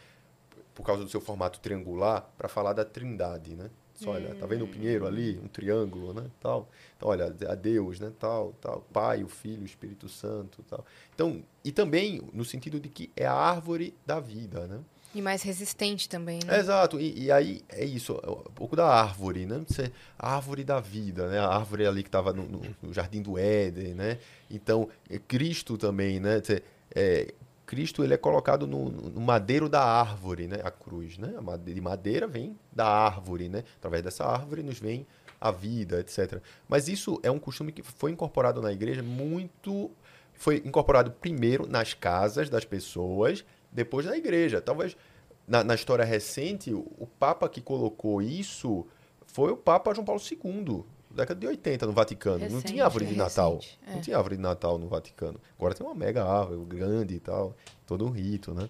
[0.75, 3.71] Por causa do seu formato triangular, para falar da trindade, né?
[4.07, 6.25] Olha, tá vendo o pinheiro ali, um triângulo, né?
[6.41, 6.69] Tal.
[6.97, 8.11] Então, olha, a Deus, né?
[8.19, 10.85] Tal, tal, Pai, o Filho, o Espírito Santo, tal.
[11.15, 14.81] Então, e também no sentido de que é a árvore da vida, né?
[15.15, 16.59] E mais resistente também, né?
[16.61, 19.61] Exato, e, e aí é isso, é um pouco da árvore, né?
[19.67, 21.39] Você, a árvore da vida, né?
[21.41, 22.45] A árvore ali que estava no,
[22.83, 24.19] no- Jardim do Éden, né?
[24.49, 26.41] Então, é Cristo também, né?
[26.41, 26.63] Você,
[26.95, 27.35] é,
[27.67, 30.61] Cristo ele é colocado no, no madeiro da árvore, né?
[30.63, 31.35] A cruz, né?
[31.37, 33.65] A made- de madeira vem da árvore, né?
[33.79, 35.05] Através dessa árvore nos vem
[35.41, 36.41] a vida, etc.
[36.69, 39.91] Mas isso é um costume que foi incorporado na igreja muito...
[40.35, 44.61] Foi incorporado primeiro nas casas das pessoas, depois na igreja.
[44.61, 44.97] Talvez
[45.47, 48.87] na, na história recente, o, o Papa que colocou isso
[49.27, 52.39] foi o Papa João Paulo II, década de 80, no Vaticano.
[52.39, 53.57] não Recente, tinha árvore de é Natal.
[53.57, 53.93] recente, é.
[53.95, 55.41] Não tinha árvore de Natal no Vaticano.
[55.57, 57.55] Agora tem uma mega árvore grande e tal,
[57.87, 58.69] todo um rito, né?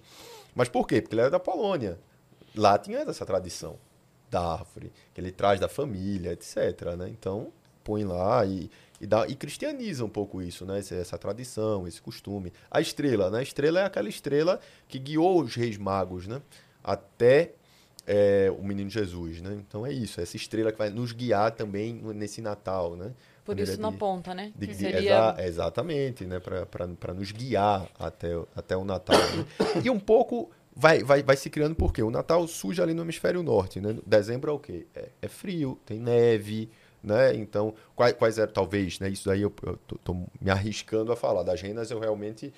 [0.54, 1.00] Mas por quê?
[1.00, 1.98] Porque ele era da Polônia.
[2.54, 3.78] Lá tinha essa tradição
[4.30, 6.96] da árvore, que ele traz da família, etc.
[6.96, 7.08] Né?
[7.08, 7.52] Então,
[7.84, 8.70] põe lá e,
[9.00, 10.78] e, dá, e cristianiza um pouco isso, né?
[10.78, 12.52] Essa, essa tradição, esse costume.
[12.70, 13.38] A estrela, né?
[13.38, 16.42] A estrela é aquela estrela que guiou os reis magos, né?
[16.84, 17.52] Até
[18.06, 19.54] é, o menino Jesus, né?
[19.66, 23.12] Então é isso, essa estrela que vai nos guiar também nesse Natal, né?
[23.44, 24.52] Por Maneira isso na de- ponta, né?
[24.54, 24.98] de- seria...
[24.98, 26.38] exa- exatamente, né?
[26.40, 29.16] Para nos guiar até, o- até o Natal.
[29.16, 29.82] né?
[29.84, 33.42] E um pouco vai, vai, vai se criando porque o Natal surge ali no hemisfério
[33.42, 33.96] norte, né?
[34.06, 34.86] Dezembro é o quê?
[34.94, 36.70] É, é frio, tem neve,
[37.02, 37.34] né?
[37.34, 39.08] Então, quais, quais eram, talvez, né?
[39.08, 39.50] Isso daí eu,
[40.04, 41.42] tô me arriscando a falar.
[41.42, 42.52] Das renas eu realmente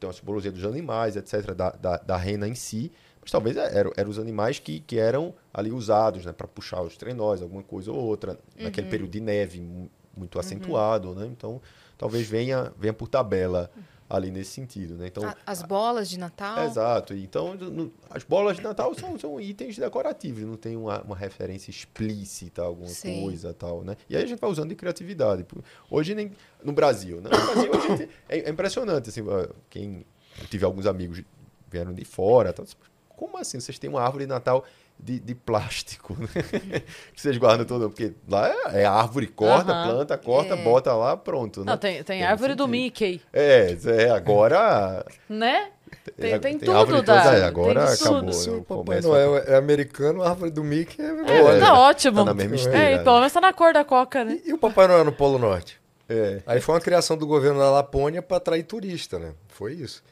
[0.00, 2.90] tenho uma simbologia dos animais, etc., da, da, da rena em si,
[3.20, 6.32] mas talvez é, eram, eram os animais que, que eram ali usados, né?
[6.32, 11.14] Para puxar os trenós, alguma coisa ou outra, naquele período de neve mu- muito acentuado,
[11.14, 11.26] né?
[11.26, 11.60] Então,
[11.96, 13.70] talvez venha, venha por tabela
[14.08, 15.06] ali nesse sentido, né?
[15.06, 16.64] Então, A- As bolas de Natal.
[16.66, 17.14] Exato.
[17.14, 21.70] Então, no- as bolas de Natal são, são itens decorativos, não tem uma, uma referência
[21.70, 23.22] explícita, alguma Sim.
[23.22, 23.96] coisa tal, né?
[24.08, 25.46] E aí a gente vai usando de criatividade.
[25.90, 26.30] Hoje, nem
[26.62, 27.30] no Brasil, né?
[27.30, 30.04] No Brasil, a gente, é, é impressionante, assim, ó, quem...
[30.40, 31.22] Eu tive alguns amigos
[31.70, 32.66] vieram de fora, tal,
[33.08, 33.58] como assim?
[33.60, 34.64] Vocês têm uma árvore de Natal
[34.98, 36.28] de, de plástico, né?
[37.14, 39.88] que vocês guardam todo, porque lá é, é árvore, corta, Aham.
[39.88, 40.62] planta, corta, É.
[40.62, 41.66] bota lá, pronto, né?
[41.72, 42.66] Não, tem, tem Tem árvore do.
[42.68, 45.70] Mickey, É, é, agora né?
[46.16, 47.36] Tem, É, tem, tem tudo árvore da...
[47.36, 48.26] é, agora tem acabou, tudo.
[48.26, 48.32] né?
[48.32, 51.58] Se o Eu Papai Noel é americano, a árvore do Mickey é, É, boa, tá
[51.60, 51.72] né?
[51.72, 52.16] ótimo.
[52.18, 52.78] Tá na mesma esteira.
[52.78, 54.38] É, e pelo menos tá na cor da coca, né?
[54.44, 55.80] E, e o Papai Noel no Polo Norte?
[56.08, 56.42] É.
[56.46, 59.32] Aí foi uma criação do governo da Lapônia para atrair turista, né?
[59.48, 60.02] Foi isso.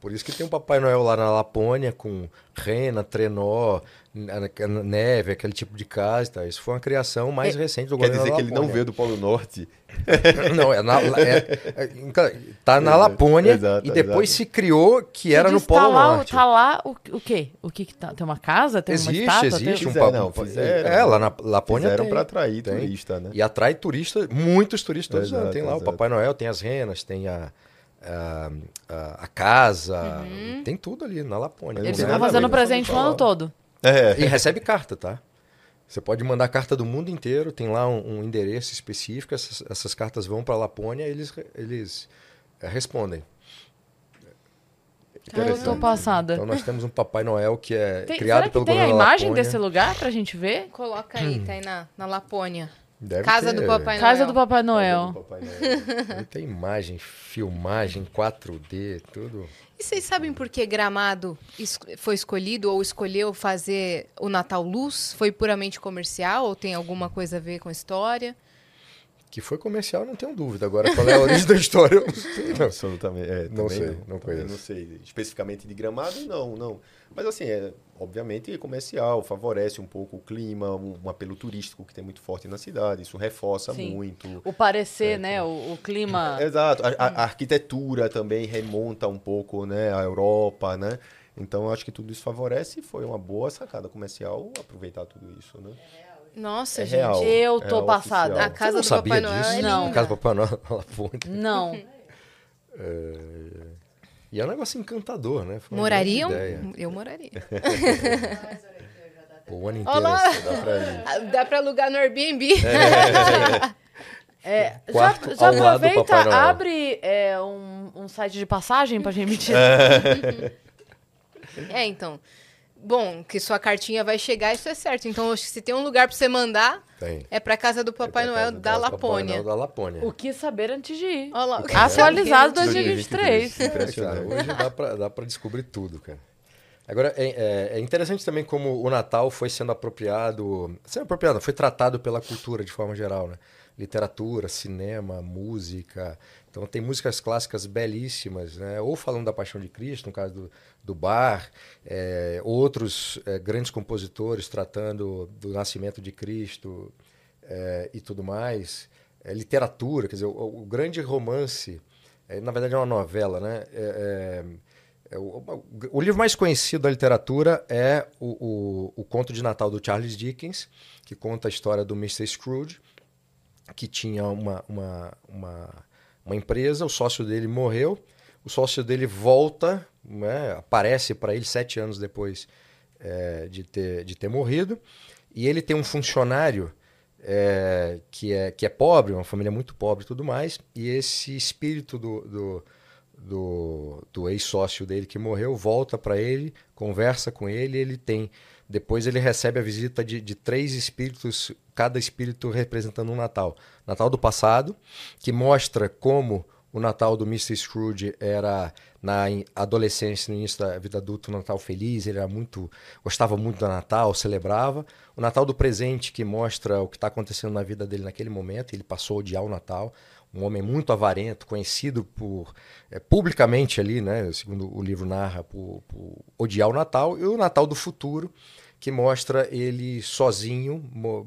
[0.00, 3.80] Por isso que tem um Papai Noel lá na Lapônia com rena, trenó,
[4.14, 6.28] neve, aquele tipo de casa.
[6.30, 6.46] e tal.
[6.46, 8.92] Isso foi uma criação mais recente do Quer governo dizer que ele não veio do
[8.92, 9.68] Polo Norte.
[10.56, 12.10] Não, é, na, é, é, em-
[12.64, 14.36] tá na Lapônia Exato, e depois exato.
[14.38, 16.32] se criou que era Você no Polo tá lá, Norte.
[16.32, 17.48] Tá lá o, o quê?
[17.60, 18.14] O que que tá?
[18.14, 18.80] Tem uma casa?
[18.80, 19.46] Tem uma existe, estátua?
[19.48, 19.88] existe Tem...
[19.88, 20.44] um Fizeram, papo.
[20.46, 20.88] fizeram.
[20.90, 22.10] É, lá na Lapônia Fizeram tem.
[22.10, 22.74] para atrair tem.
[22.74, 23.30] turista, né?
[23.34, 25.54] E atrai turista, muitos turistas todos os Exato, anos.
[25.54, 25.82] Tem lá o.
[25.82, 27.52] Papai Noel, tem as renas, tem a,
[28.02, 28.50] a,
[28.88, 30.62] a- a casa, Uhum.
[30.64, 31.80] tem tudo ali na Lapônia.
[31.80, 33.52] Eles Não ficam fazendo presente o ano todo.
[33.82, 34.18] É.
[34.20, 35.18] E recebe carta, tá?
[35.88, 39.94] Você pode mandar carta do mundo inteiro, tem lá um, um endereço específico, essas, essas
[39.94, 42.08] cartas vão para a Lapônia e eles, eles
[42.60, 43.22] eh, respondem.
[45.34, 46.34] Ah, eu tô passada.
[46.34, 48.78] Então nós temos um Papai Noel que é Tem- criado será que pelo tem a
[48.82, 49.44] governo da imagem Lapônia.
[49.44, 50.68] desse lugar pra gente ver?
[50.72, 52.70] Coloca aí, tá aí na, na Lapônia.
[52.98, 54.26] Deve Casa ter- do Papai Casa Noel.
[54.28, 55.12] do Papai Do Noel.
[55.14, 56.24] Papai Noel.
[56.26, 59.46] Ter imagem, filmagem, 4D, tudo.
[59.82, 61.36] E vocês sabem por que Gramado
[61.98, 65.12] foi escolhido ou escolheu fazer o Natal Luz?
[65.14, 68.36] Foi puramente comercial ou tem alguma coisa a ver com a história?
[69.32, 70.66] Que foi comercial, não tenho dúvida.
[70.66, 72.52] Agora, qual é a origem da história, eu não sei.
[72.52, 72.66] não.
[72.66, 73.30] Absolutamente.
[73.30, 74.46] É, Não sei, não também conheço.
[74.46, 75.00] Não sei.
[75.02, 76.80] Especificamente de gramado, não, não.
[77.16, 81.94] Mas assim, é obviamente comercial, favorece um pouco o clima, um, um apelo turístico que
[81.94, 83.94] tem muito forte na cidade, isso reforça Sim.
[83.94, 84.42] muito.
[84.44, 85.42] O parecer, né?
[85.42, 86.36] O, o clima.
[86.42, 86.82] Exato.
[86.84, 90.98] A, a- a arquitetura também remonta um pouco, né, à Europa, né?
[91.34, 95.34] Então eu acho que tudo isso favorece e foi uma boa sacada comercial aproveitar tudo
[95.38, 95.72] isso, né?
[96.34, 96.98] Nossa, É gente.
[96.98, 97.22] real.
[97.22, 98.34] Eu é tô passada.
[98.34, 98.50] A oficial.
[98.52, 99.82] casa não do Papai Noel é Não.
[99.82, 99.94] linda.
[99.94, 101.20] Casa do Papai Noel Lapônia.
[101.28, 101.78] Não.
[104.32, 105.60] E é um negócio encantador, né?
[105.70, 106.30] Morariam?
[106.74, 107.30] Eu moraria.
[109.46, 109.98] Pô, o ano inteiro.
[109.98, 110.26] Olá!
[110.26, 111.02] assim, dá pra ir.
[111.04, 112.48] Ah, Dá pra alugar no Airbnb.
[114.44, 116.38] É, já, Quarto já ao lado do aproveita, Papai Noel.
[116.38, 119.52] abre é, um, um site de passagem pra gente.
[121.68, 122.18] É, então.
[122.84, 125.06] Bom, que sua cartinha vai chegar, isso é certo.
[125.06, 127.24] Então, se tem um lugar pra você mandar, Tem.
[127.30, 129.34] é pra casa do Papai É Noel casa da do Papai Lapônia.
[129.34, 130.04] Noel da Lapônia.
[130.04, 131.30] O que saber antes de ir.
[131.32, 131.62] Olha lá.
[131.74, 133.60] Atualizado É, 2023.
[133.60, 134.34] É, cara, Impressionante.
[134.34, 136.18] hoje dá pra, dá pra descobrir tudo, cara.
[136.88, 137.24] Agora, é,
[137.74, 140.76] é- é interessante também como o Natal foi sendo apropriado...
[140.84, 143.36] Sendo apropriado, foi tratado pela cultura de forma geral, né?
[143.78, 146.18] Literatura, cinema, música.
[146.52, 148.78] Então, tem músicas clássicas belíssimas, né?
[148.78, 150.50] Ou falando da Paixão de Cristo, no caso do,
[150.84, 151.50] do Bar,
[151.82, 156.92] é, outros é, grandes compositores tratando do nascimento de Cristo
[157.42, 158.86] é, e tudo mais.
[159.24, 161.80] É, literatura, quer dizer, o, o grande romance,
[162.28, 163.64] é, na verdade é uma novela, né?
[163.72, 164.44] É,
[165.16, 169.70] o, o- o livro mais conhecido da literatura é o, o, o Conto de Natal
[169.70, 170.68] do Charles Dickens,
[171.06, 172.26] que conta a história do Mr.
[172.26, 172.78] Scrooge,
[173.74, 175.84] que tinha uma, uma, uma,
[176.24, 177.98] uma empresa, o sócio dele morreu,
[178.44, 182.48] o sócio dele volta, né, aparece para ele sete anos depois
[182.98, 184.78] é, de, ter, de ter morrido,
[185.34, 186.72] e ele tem um funcionário
[187.22, 191.36] é, que, é, que é pobre, uma família muito pobre e tudo mais, e esse
[191.36, 192.64] espírito do, do,
[193.18, 198.30] do, do ex-sócio dele que morreu volta para ele, conversa com ele, ele tem.
[198.68, 203.56] Depois ele recebe a visita de, de três espíritos, cada espírito representando um Natal.
[203.86, 204.76] Natal do passado,
[205.18, 207.54] que mostra como o Natal do Mr.
[207.54, 212.70] Scrooge era na adolescência, no início da vida adulta, um Natal feliz, ele era muito,
[213.04, 214.86] gostava muito do Natal, celebrava.
[215.14, 218.72] O Natal do presente, que mostra o que está acontecendo na vida dele naquele momento,
[218.72, 219.92] ele passou a odiar o Natal.
[220.34, 222.54] Um homem muito avarento, conhecido por
[222.90, 227.18] é, publicamente ali, né, segundo o livro narra, por, por odiar o Natal.
[227.18, 228.32] E o Natal do futuro,
[228.80, 231.26] que mostra ele sozinho, mo-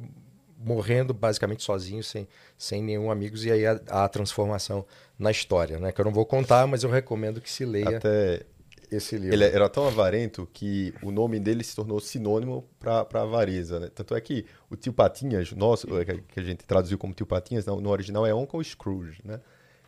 [0.58, 2.28] morrendo basicamente sozinho, sem,
[2.58, 4.84] sem nenhum amigos, e aí a, a transformação
[5.20, 5.92] na história, né?
[5.92, 8.42] Que eu não vou contar, mas eu recomendo que se leia Até
[8.96, 9.34] esse livro.
[9.36, 13.90] ele era tão avarento que o nome dele se tornou sinônimo para avareza, né?
[13.94, 17.66] Tanto é que o tio Patinhas, nosso, que que a gente traduziu como tio Patinhas,
[17.66, 19.40] no original é Uncle Scrooge, né?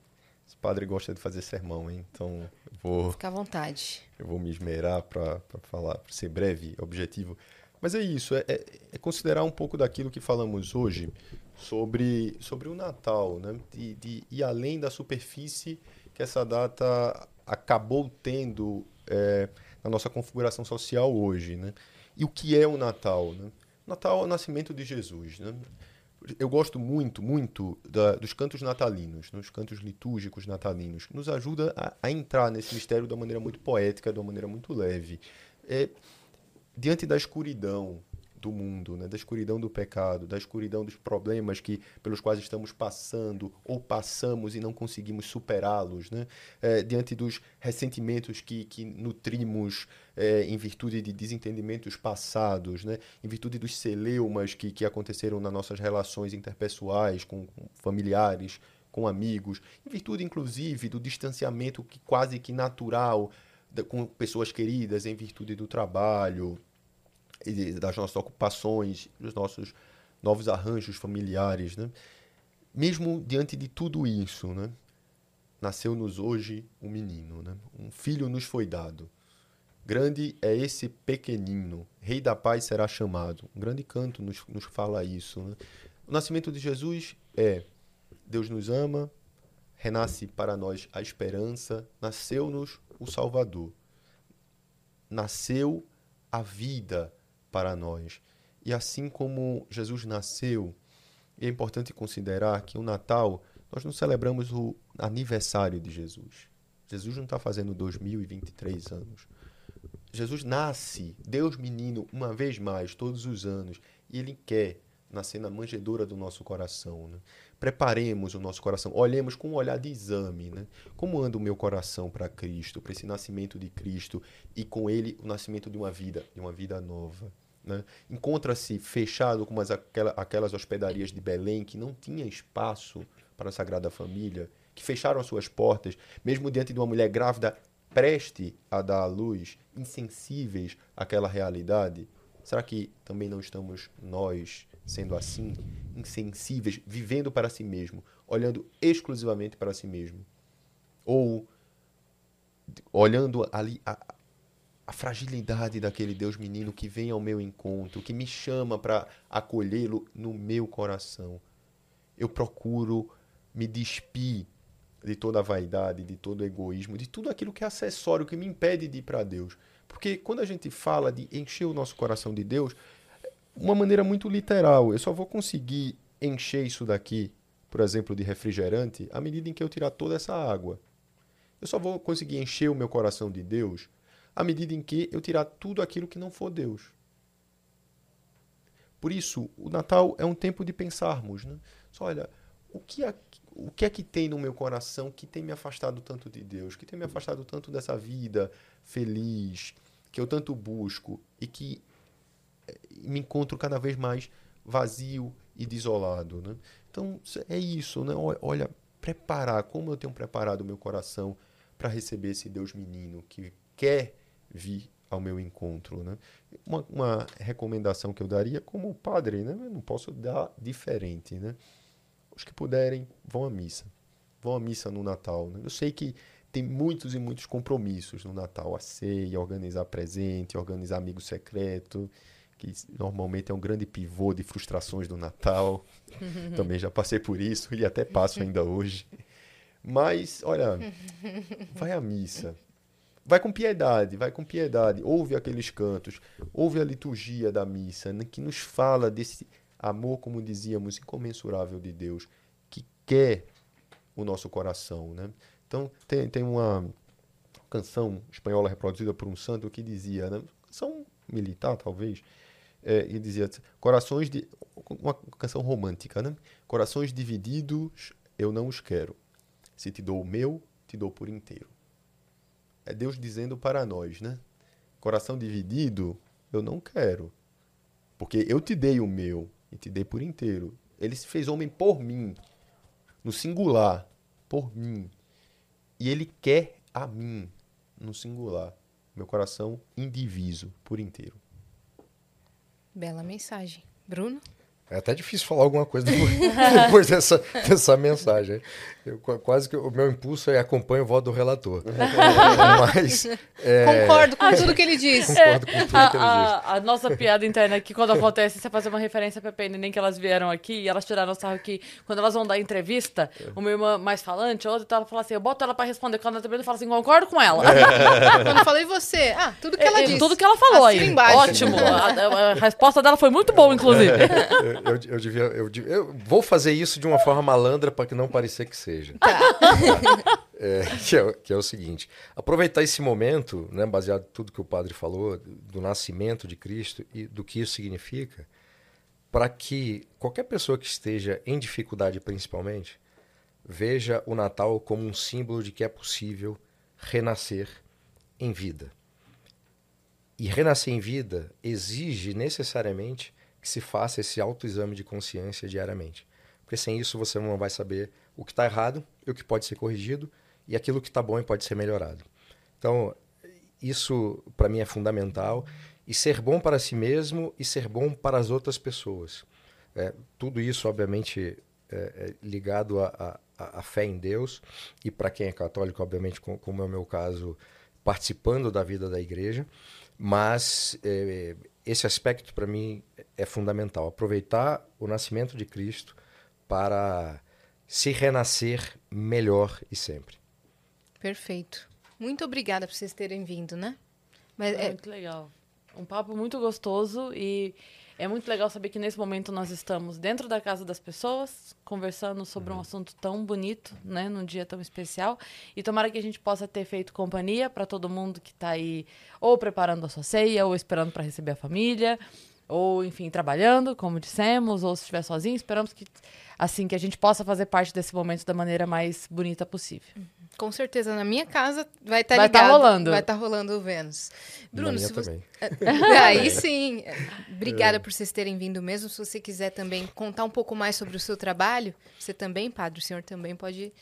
[0.47, 2.07] esse padre gosta de fazer sermão, hein?
[2.11, 3.13] então eu vou.
[3.13, 4.03] Fica à vontade.
[4.19, 7.37] Eu vou me esmerar para falar, para ser breve, objetivo.
[7.81, 11.13] Mas é isso, é, é, é, considerar um pouco daquilo que falamos hoje
[11.55, 13.61] sobre, sobre o Natal, né?
[13.71, 15.79] de, de ir além da superfície
[16.15, 19.49] que essa data acabou tendo é,
[19.83, 21.57] na nossa configuração social hoje.
[21.57, 21.75] Né?
[22.17, 23.33] E o que é o Natal?
[23.33, 23.51] Né?
[23.87, 25.39] Natal é o nascimento de Jesus.
[25.39, 25.55] Né?
[26.39, 31.07] Eu gosto muito, muito da, dos cantos natalinos, dos cantos litúrgicos natalinos.
[31.13, 34.49] Nos ajuda a, a, entrar nesse mistério de uma maneira muito poética, de uma maneira
[34.49, 35.21] muito leve.
[35.69, 35.89] É,
[36.77, 38.01] diante da escuridão,
[38.45, 39.09] do mundo, né?
[39.09, 44.55] da escuridão do pecado, da escuridão dos problemas que pelos quais estamos passando ou passamos
[44.55, 46.27] e não conseguimos superá-los, né?
[46.61, 52.99] É, diante dos ressentimentos que, que nutrimos é, em virtude de desentendimentos passados, né?
[53.23, 58.61] em virtude dos celeumas que, que aconteceram nas nossas relações interpessoais com, com familiares,
[58.93, 63.31] com amigos, em virtude inclusive do distanciamento que quase que natural
[63.89, 66.61] com pessoas queridas em virtude do trabalho,
[67.81, 69.75] das nossas ocupações, dos nossos
[70.23, 71.91] novos arranjos familiares, né?
[72.75, 74.73] Mesmo diante de tudo isso, né?
[75.61, 77.57] Nasceu-nos hoje um menino, né?
[77.79, 79.09] Um filho nos foi dado.
[79.87, 83.51] Grande é esse pequenino, Rei da Paz será chamado.
[83.55, 85.43] Um grande canto nos, nos fala isso.
[85.43, 85.57] Né?
[86.07, 87.65] O nascimento de Jesus é
[88.27, 89.11] Deus nos ama,
[89.77, 93.73] renasce para nós a esperança, nasceu-nos o Salvador.
[95.11, 95.87] Nasceu
[96.33, 97.13] a vida,
[97.55, 98.21] para nós.
[98.67, 100.75] E assim como Jesus nasceu,
[101.41, 106.49] é importante considerar que o Natal, nós não celebramos o aniversário de Jesus.
[106.91, 109.29] Jesus não está fazendo 2023 anos.
[110.13, 115.49] Jesus nasce, Deus menino, uma vez mais, todos os anos, e Ele quer nascer na
[115.49, 117.07] manjedoura do nosso coração.
[117.07, 117.19] Né?
[117.61, 120.51] Preparemos o nosso coração, olhemos com um olhar de exame.
[120.51, 120.67] Né?
[120.97, 124.21] Como anda o meu coração para Cristo, para esse nascimento de Cristo
[124.57, 127.33] e com Ele o nascimento de uma vida, de uma vida nova.
[127.65, 127.85] Né?
[128.11, 133.53] Encontra-se fechado como as, aquela, aquelas hospedarias de Belém que não tinha espaço para a
[133.53, 137.57] Sagrada Família, que fecharam as suas portas, mesmo diante de uma mulher grávida
[137.95, 142.09] preste a dar à luz, insensíveis àquela realidade?
[142.43, 145.55] Será que também não estamos nós sendo assim,
[145.97, 150.27] insensíveis, vivendo para si mesmo, olhando exclusivamente para si mesmo?
[151.05, 151.49] Ou
[152.93, 154.14] olhando ali a,
[154.87, 160.07] a fragilidade daquele Deus menino que vem ao meu encontro, que me chama para acolhê-lo
[160.15, 161.41] no meu coração.
[162.19, 163.09] Eu procuro
[163.55, 164.47] me despir
[165.03, 168.37] de toda a vaidade, de todo o egoísmo, de tudo aquilo que é acessório, que
[168.37, 169.57] me impede de ir para Deus.
[169.89, 172.75] Porque quando a gente fala de encher o nosso coração de Deus,
[173.55, 177.33] uma maneira muito literal, eu só vou conseguir encher isso daqui,
[177.71, 180.81] por exemplo, de refrigerante, à medida em que eu tirar toda essa água.
[181.61, 183.89] Eu só vou conseguir encher o meu coração de Deus
[184.35, 186.93] à medida em que eu tirar tudo aquilo que não for Deus.
[189.01, 191.59] Por isso, o Natal é um tempo de pensarmos, né?
[191.93, 192.29] Só olha,
[192.71, 193.15] o que, é,
[193.55, 196.75] o que é que tem no meu coração que tem me afastado tanto de Deus,
[196.75, 198.51] que tem me afastado tanto dessa vida
[198.83, 199.75] feliz,
[200.11, 201.83] que eu tanto busco e que
[202.67, 204.31] eh, me encontro cada vez mais
[204.65, 206.41] vazio e desolado.
[206.41, 206.57] Né?
[206.91, 208.15] Então é isso, né?
[208.41, 208.71] olha,
[209.01, 211.37] preparar, como eu tenho preparado o meu coração
[211.77, 214.15] para receber esse Deus menino que quer
[214.55, 216.03] vir ao meu encontro.
[216.05, 216.17] Né?
[216.65, 219.53] Uma, uma recomendação que eu daria como padre, né?
[219.53, 221.35] eu não posso dar diferente.
[221.35, 221.55] Né?
[222.35, 223.85] Os que puderem, vão à missa.
[224.41, 225.49] Vão à missa no Natal.
[225.51, 225.61] Né?
[225.63, 226.15] Eu sei que
[226.53, 228.77] tem muitos e muitos compromissos no Natal.
[228.77, 232.09] A ceia, organizar presente, organizar amigo secreto,
[232.57, 235.85] que normalmente é um grande pivô de frustrações do Natal.
[236.57, 239.07] Também já passei por isso e até passo ainda hoje.
[239.83, 240.79] Mas, olha,
[241.75, 242.57] vai à missa.
[243.27, 245.03] Vai com piedade, vai com piedade.
[245.03, 246.21] Ouve aqueles cantos,
[246.53, 249.47] ouve a liturgia da missa, que nos fala desse
[249.79, 252.29] amor, como dizíamos, incomensurável de Deus,
[252.69, 253.47] que quer
[254.15, 255.15] o nosso coração.
[255.15, 255.31] Né?
[255.67, 256.85] Então, tem, tem uma
[257.71, 260.43] canção espanhola reproduzida por um santo que dizia, né?
[260.67, 262.23] canção militar talvez,
[262.83, 263.49] é, e dizia,
[263.81, 264.47] corações de...
[265.01, 266.37] uma canção romântica, né?
[266.67, 269.17] Corações divididos, eu não os quero.
[269.75, 271.74] Se te dou o meu, te dou por inteiro.
[272.87, 274.39] É Deus dizendo para nós, né?
[275.01, 276.19] Coração dividido,
[276.53, 277.33] eu não quero.
[278.17, 280.79] Porque eu te dei o meu, e te dei por inteiro.
[280.99, 282.35] Ele se fez homem por mim,
[283.23, 284.09] no singular,
[284.49, 285.11] por mim.
[285.99, 287.51] E ele quer a mim,
[288.01, 288.73] no singular.
[289.17, 291.41] Meu coração indiviso, por inteiro.
[292.95, 293.83] Bela mensagem.
[294.07, 294.41] Bruno?
[294.91, 296.39] É até difícil falar alguma coisa depois,
[296.85, 298.61] depois dessa, dessa mensagem.
[299.07, 301.83] Eu, quase que o meu impulso é acompanho o voto do relator.
[302.95, 303.27] Mas.
[303.63, 304.07] É...
[304.07, 305.27] Concordo com tudo que ele diz.
[305.27, 306.71] Concordo com tudo é, que ele a, diz.
[306.71, 309.93] A, a, nossa piada interna aqui, quando acontece, você fazer uma referência a Pepe nem
[309.93, 313.31] que elas vieram aqui e elas tiraram o sarro que quando elas vão dar entrevista,
[313.39, 313.49] é.
[313.55, 316.17] uma irmã mais falante, outra, então ela fala assim: eu boto ela pra responder.
[316.19, 317.63] Quando ela também fala assim: concordo com ela.
[317.63, 318.43] É.
[318.43, 320.19] quando eu falei você, ah, tudo que ela é, disse.
[320.19, 321.07] Tudo que ela falou aí.
[321.07, 321.39] Embaixo.
[321.39, 321.77] Ótimo.
[321.79, 324.15] a, a, resposta dela foi muito boa, inclusive.
[324.75, 328.29] Eu, eu, devia, eu, eu, vou fazer isso de uma forma malandra para que não
[328.29, 329.15] parecer que seja.
[329.19, 329.39] Tá.
[330.59, 334.61] é, que, é, que, é, o seguinte: aproveitar esse momento, né, baseado em tudo que
[334.61, 338.47] o padre falou, do nascimento de Cristo e do que isso significa,
[339.31, 343.01] para que qualquer pessoa que esteja em dificuldade, principalmente,
[343.65, 346.59] veja o Natal como um símbolo de que é possível
[346.97, 347.69] renascer
[348.39, 348.93] em vida.
[350.39, 353.33] E renascer em vida exige necessariamente
[353.65, 356.29] que se faça esse autoexame de consciência diariamente.
[356.67, 359.65] Porque sem isso você não vai saber o que está errado e o que pode
[359.65, 360.31] ser corrigido
[360.69, 362.27] e aquilo que está bom e pode ser melhorado.
[362.79, 363.17] Então,
[363.81, 365.65] isso para mim é fundamental.
[366.07, 369.47] E ser bom para si mesmo e ser bom para as outras pessoas.
[369.97, 371.57] É, tudo isso, obviamente,
[371.89, 374.61] é, é ligado à fé em Deus
[375.03, 377.57] e para quem é católico, obviamente, com, como é o meu caso,
[378.05, 379.67] participando da vida da igreja.
[380.19, 383.03] Mas é, esse aspecto para mim
[383.37, 384.09] é fundamental.
[384.09, 386.17] Aproveitar o nascimento de Cristo
[386.67, 387.41] para
[387.87, 390.37] se renascer melhor e sempre.
[391.21, 391.89] Perfeito.
[392.19, 393.97] Muito obrigada por vocês terem vindo, né?
[394.57, 395.51] Mas é, é muito legal.
[395.97, 397.75] Um papo muito gostoso e
[398.17, 402.45] É muito legal saber que nesse momento nós estamos dentro da casa das pessoas, conversando
[402.45, 405.37] sobre um assunto tão bonito, né, num dia tão especial.
[405.75, 409.05] E tomara que a gente possa ter feito companhia para todo mundo que está aí
[409.41, 412.17] ou preparando a sua ceia, ou esperando para receber a família,
[412.69, 416.07] ou enfim, trabalhando, como dissemos, ou se estiver sozinho, esperamos que
[416.57, 420.09] assim que a gente possa fazer parte desse momento da maneira mais bonita possível.
[420.57, 422.73] Com certeza, na minha casa vai estar Vai tá ligado.
[422.73, 423.11] rolando.
[423.11, 424.31] Vai estar rolando o Vênus.
[424.73, 425.41] Bruno, se você...
[425.61, 425.89] também.
[426.21, 427.05] Aí sim.
[427.51, 429.09] Obrigada por vocês terem vindo mesmo.
[429.09, 433.01] Se você quiser também contar um pouco mais sobre o seu trabalho, você também, padre,
[433.01, 433.93] o senhor também pode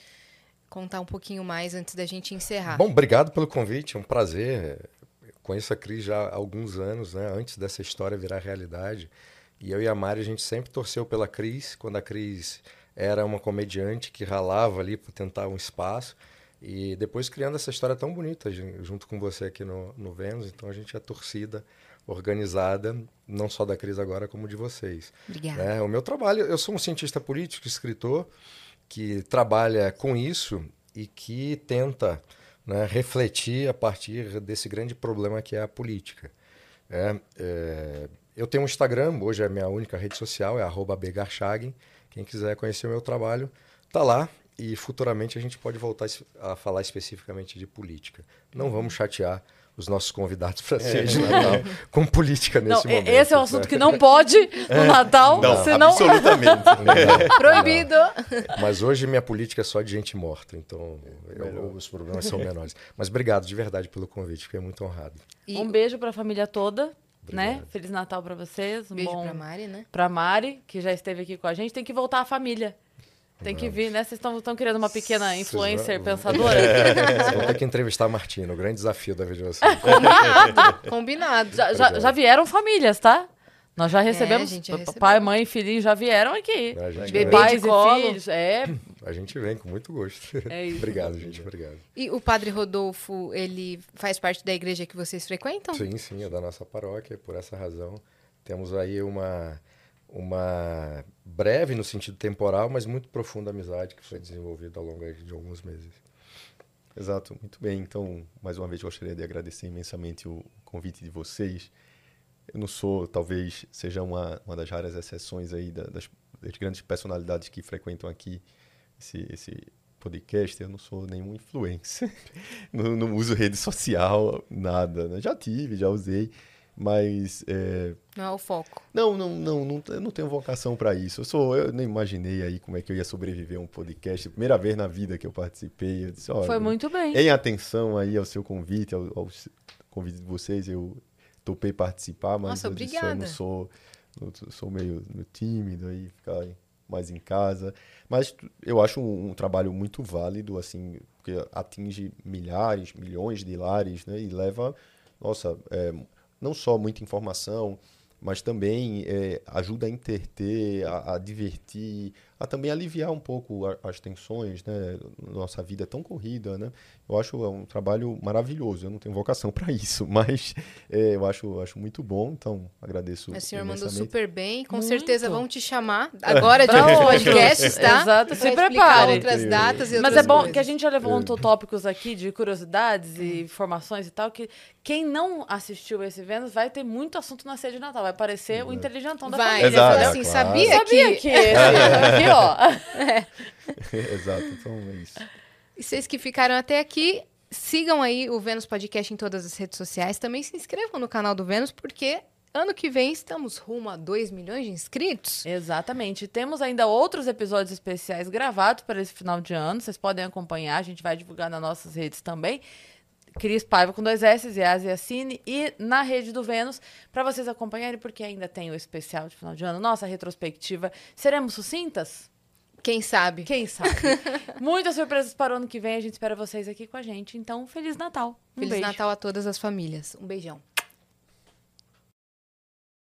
[0.68, 2.78] contar um pouquinho mais antes da gente encerrar.
[2.78, 4.88] Bom, obrigado pelo convite, é um prazer.
[5.22, 7.30] Eu conheço a Cris já há alguns anos, né?
[7.34, 9.10] Antes dessa história virar realidade.
[9.60, 12.60] E eu e a Mari, a gente sempre torceu pela Cris, quando a Cris
[12.96, 16.16] era uma comediante que ralava ali para tentar um espaço.
[16.64, 20.47] E depois criando essa história tão bonita ju- junto com você aqui no, no Vênus.
[20.47, 21.64] Então a gente é torcida
[22.06, 25.12] organizada, não só da Cris agora, como de vocês.
[25.28, 25.60] Obrigada.
[25.60, 28.28] É, o meu trabalho, eu sou um cientista político, escritor,
[28.89, 30.64] que trabalha com isso
[30.94, 32.22] e que tenta
[32.64, 36.30] né, refletir a partir desse grande problema que é a política.
[36.89, 40.98] É, é, eu tenho um Instagram, hoje é a minha única rede social, é arroba.
[42.10, 43.51] Quem quiser conhecer o meu trabalho,
[43.90, 44.28] tá lá.
[44.58, 46.06] E futuramente a gente pode voltar
[46.40, 48.24] a falar especificamente de política.
[48.54, 49.42] Não vamos chatear
[49.74, 51.52] os nossos convidados para ser de Natal
[51.90, 53.08] com política Não, nesse e- momento.
[53.08, 53.44] esse é um né?
[53.44, 54.36] assunto que não pode
[54.68, 56.62] no Natal, Não, senão absolutamente.
[57.38, 57.94] Proibido!
[58.60, 61.00] Mas hoje minha política é só de gente morta, então
[61.34, 62.76] eu- os problemas são menores.
[62.96, 65.14] Mas obrigado de verdade pelo convite, fiquei muito honrado.
[65.48, 66.92] E um beijo para a família toda,
[67.32, 67.62] né?
[67.70, 69.86] Feliz Natal para vocês, um beijo bom pra Mari, né?
[69.90, 71.72] pra Mari, que já esteve aqui com a gente.
[71.72, 72.76] Tem que voltar a família.
[73.43, 74.05] Tem que vir, né?
[74.05, 76.60] Vocês estão querendo uma pequena influencer vão- pensadora?
[76.60, 79.74] Vocês vão ter que entrevistar a Martina, o grande desafio da vida de vocês.
[79.81, 81.56] Combinado, combinado.
[81.56, 83.27] já, já, já vieram famílias, tá?
[83.77, 84.52] Nós já recebemos.
[84.52, 85.01] a gente já recebeu.
[85.01, 86.77] Pai, mãe e filhinho já vieram aqui.
[86.78, 87.98] A gente, Bebê vem, Pais de colo.
[87.98, 88.28] e filhos.
[88.28, 88.64] É.
[89.06, 90.43] a gente vem com muito gosto.
[90.51, 90.77] É isso.
[90.77, 91.78] obrigado, gente, obrigado.
[91.97, 95.74] E o padre Rodolfo, ele faz parte da igreja que vocês frequentam?
[95.74, 97.94] Sim, sim, é da nossa paróquia, por essa razão.
[98.44, 99.59] Temos aí uma,
[100.12, 105.32] uma breve, no sentido temporal, mas muito profunda amizade que foi desenvolvida ao longo de
[105.32, 105.90] alguns meses.
[106.94, 107.80] Exato, muito bem.
[107.80, 111.70] Então, mais uma vez, gostaria de agradecer imensamente o convite de vocês.
[112.52, 116.10] Eu não sou, talvez, seja uma, uma das raras exceções aí da- das,
[116.40, 118.43] das grandes personalidades que frequentam aqui
[119.01, 119.56] esse, esse
[119.98, 120.62] podcast.
[120.62, 122.12] Eu não sou nenhum influencer.
[122.70, 125.09] não, não uso rede social, nada.
[125.09, 125.20] né?
[125.22, 126.30] Já tive, já usei,
[126.76, 128.82] mas é, Não é o foco.
[128.94, 131.20] não, não, não, não, eu não tenho vocação para isso.
[131.20, 134.28] Eu sou, eu nem imaginei aí como é que eu ia sobreviver a um podcast.
[134.30, 137.14] Primeira vez na vida que eu participei, eu disse, Foi muito bem.
[137.16, 139.28] em atenção aí ao seu convite, ao, ao
[139.90, 140.96] convite de vocês, eu
[141.44, 143.32] topei participar, mas Nossa, eu disse, eu não obrigada.
[143.32, 143.70] sou,
[144.20, 146.46] eu sou meio, meio tímido aí, ficar
[146.88, 147.74] mais em casa.
[148.08, 148.34] Mas
[148.64, 154.18] eu acho um, um trabalho muito válido, assim, porque atinge milhares, milhões de lares, né?
[154.20, 154.74] E leva,
[155.20, 155.92] nossa, é,
[156.43, 157.78] não só muita informação,
[158.20, 162.12] mas também é, ajuda a interter, a, a divertir,
[162.43, 164.98] a também aliviar um pouco a- as tensões, né?
[165.31, 166.73] Nossa vida é tão corrida, né?
[167.09, 168.86] Eu acho é um trabalho maravilhoso.
[168.86, 170.55] Eu não tenho vocação para isso, mas
[170.90, 172.32] é, eu acho, acho muito bom.
[172.32, 173.31] Então agradeço.
[173.31, 174.64] O senhor mandou super bem.
[174.64, 174.89] Com Muito.
[174.89, 178.02] certeza vão te chamar agora de outros podcasts, tá?
[178.02, 179.12] Exato, se prepare.
[179.12, 180.52] outras datas e Mas outras é bom coisas.
[180.52, 184.48] que a gente já levantou tópicos aqui de curiosidades e informações e tal, que
[184.82, 188.02] quem não assistiu esse Vênus vai ter muito assunto na ceia de Natal.
[188.02, 189.69] Vai parecer o inteligentão da Vai, família.
[189.69, 189.98] Exato.
[190.09, 190.48] assim, Claro.
[190.48, 191.31] sabia, Sabia que...
[192.19, 194.14] que esse aqui, ó.
[194.14, 195.18] Exato, então é isso.
[195.76, 199.76] E vocês que ficaram até aqui, sigam aí o Vênus Podcast em todas as redes
[199.76, 200.18] sociais.
[200.18, 202.20] Também se inscrevam no canal do Vênus, porque
[202.54, 205.46] ano que vem estamos rumo a 2 milhões de inscritos.
[205.46, 206.28] Exatamente.
[206.28, 209.80] Temos ainda outros episódios especiais gravados para esse final de ano.
[209.80, 212.60] Vocês podem acompanhar, a gente vai divulgar nas nossas redes também.
[213.38, 216.80] Cris Paiva com dois S, e Cine e na rede do Vênus,
[217.10, 220.92] para vocês acompanharem, porque ainda tem o especial de final de ano, nossa retrospectiva.
[221.14, 222.30] Seremos sucintas?
[222.82, 223.44] Quem sabe?
[223.44, 223.90] Quem sabe?
[224.60, 227.38] Muitas surpresas para o ano que vem, a gente espera vocês aqui com a gente.
[227.38, 228.40] Então, Feliz Natal.
[228.56, 228.86] Um Feliz beijo.
[228.86, 230.16] Natal a todas as famílias.
[230.20, 230.60] Um beijão.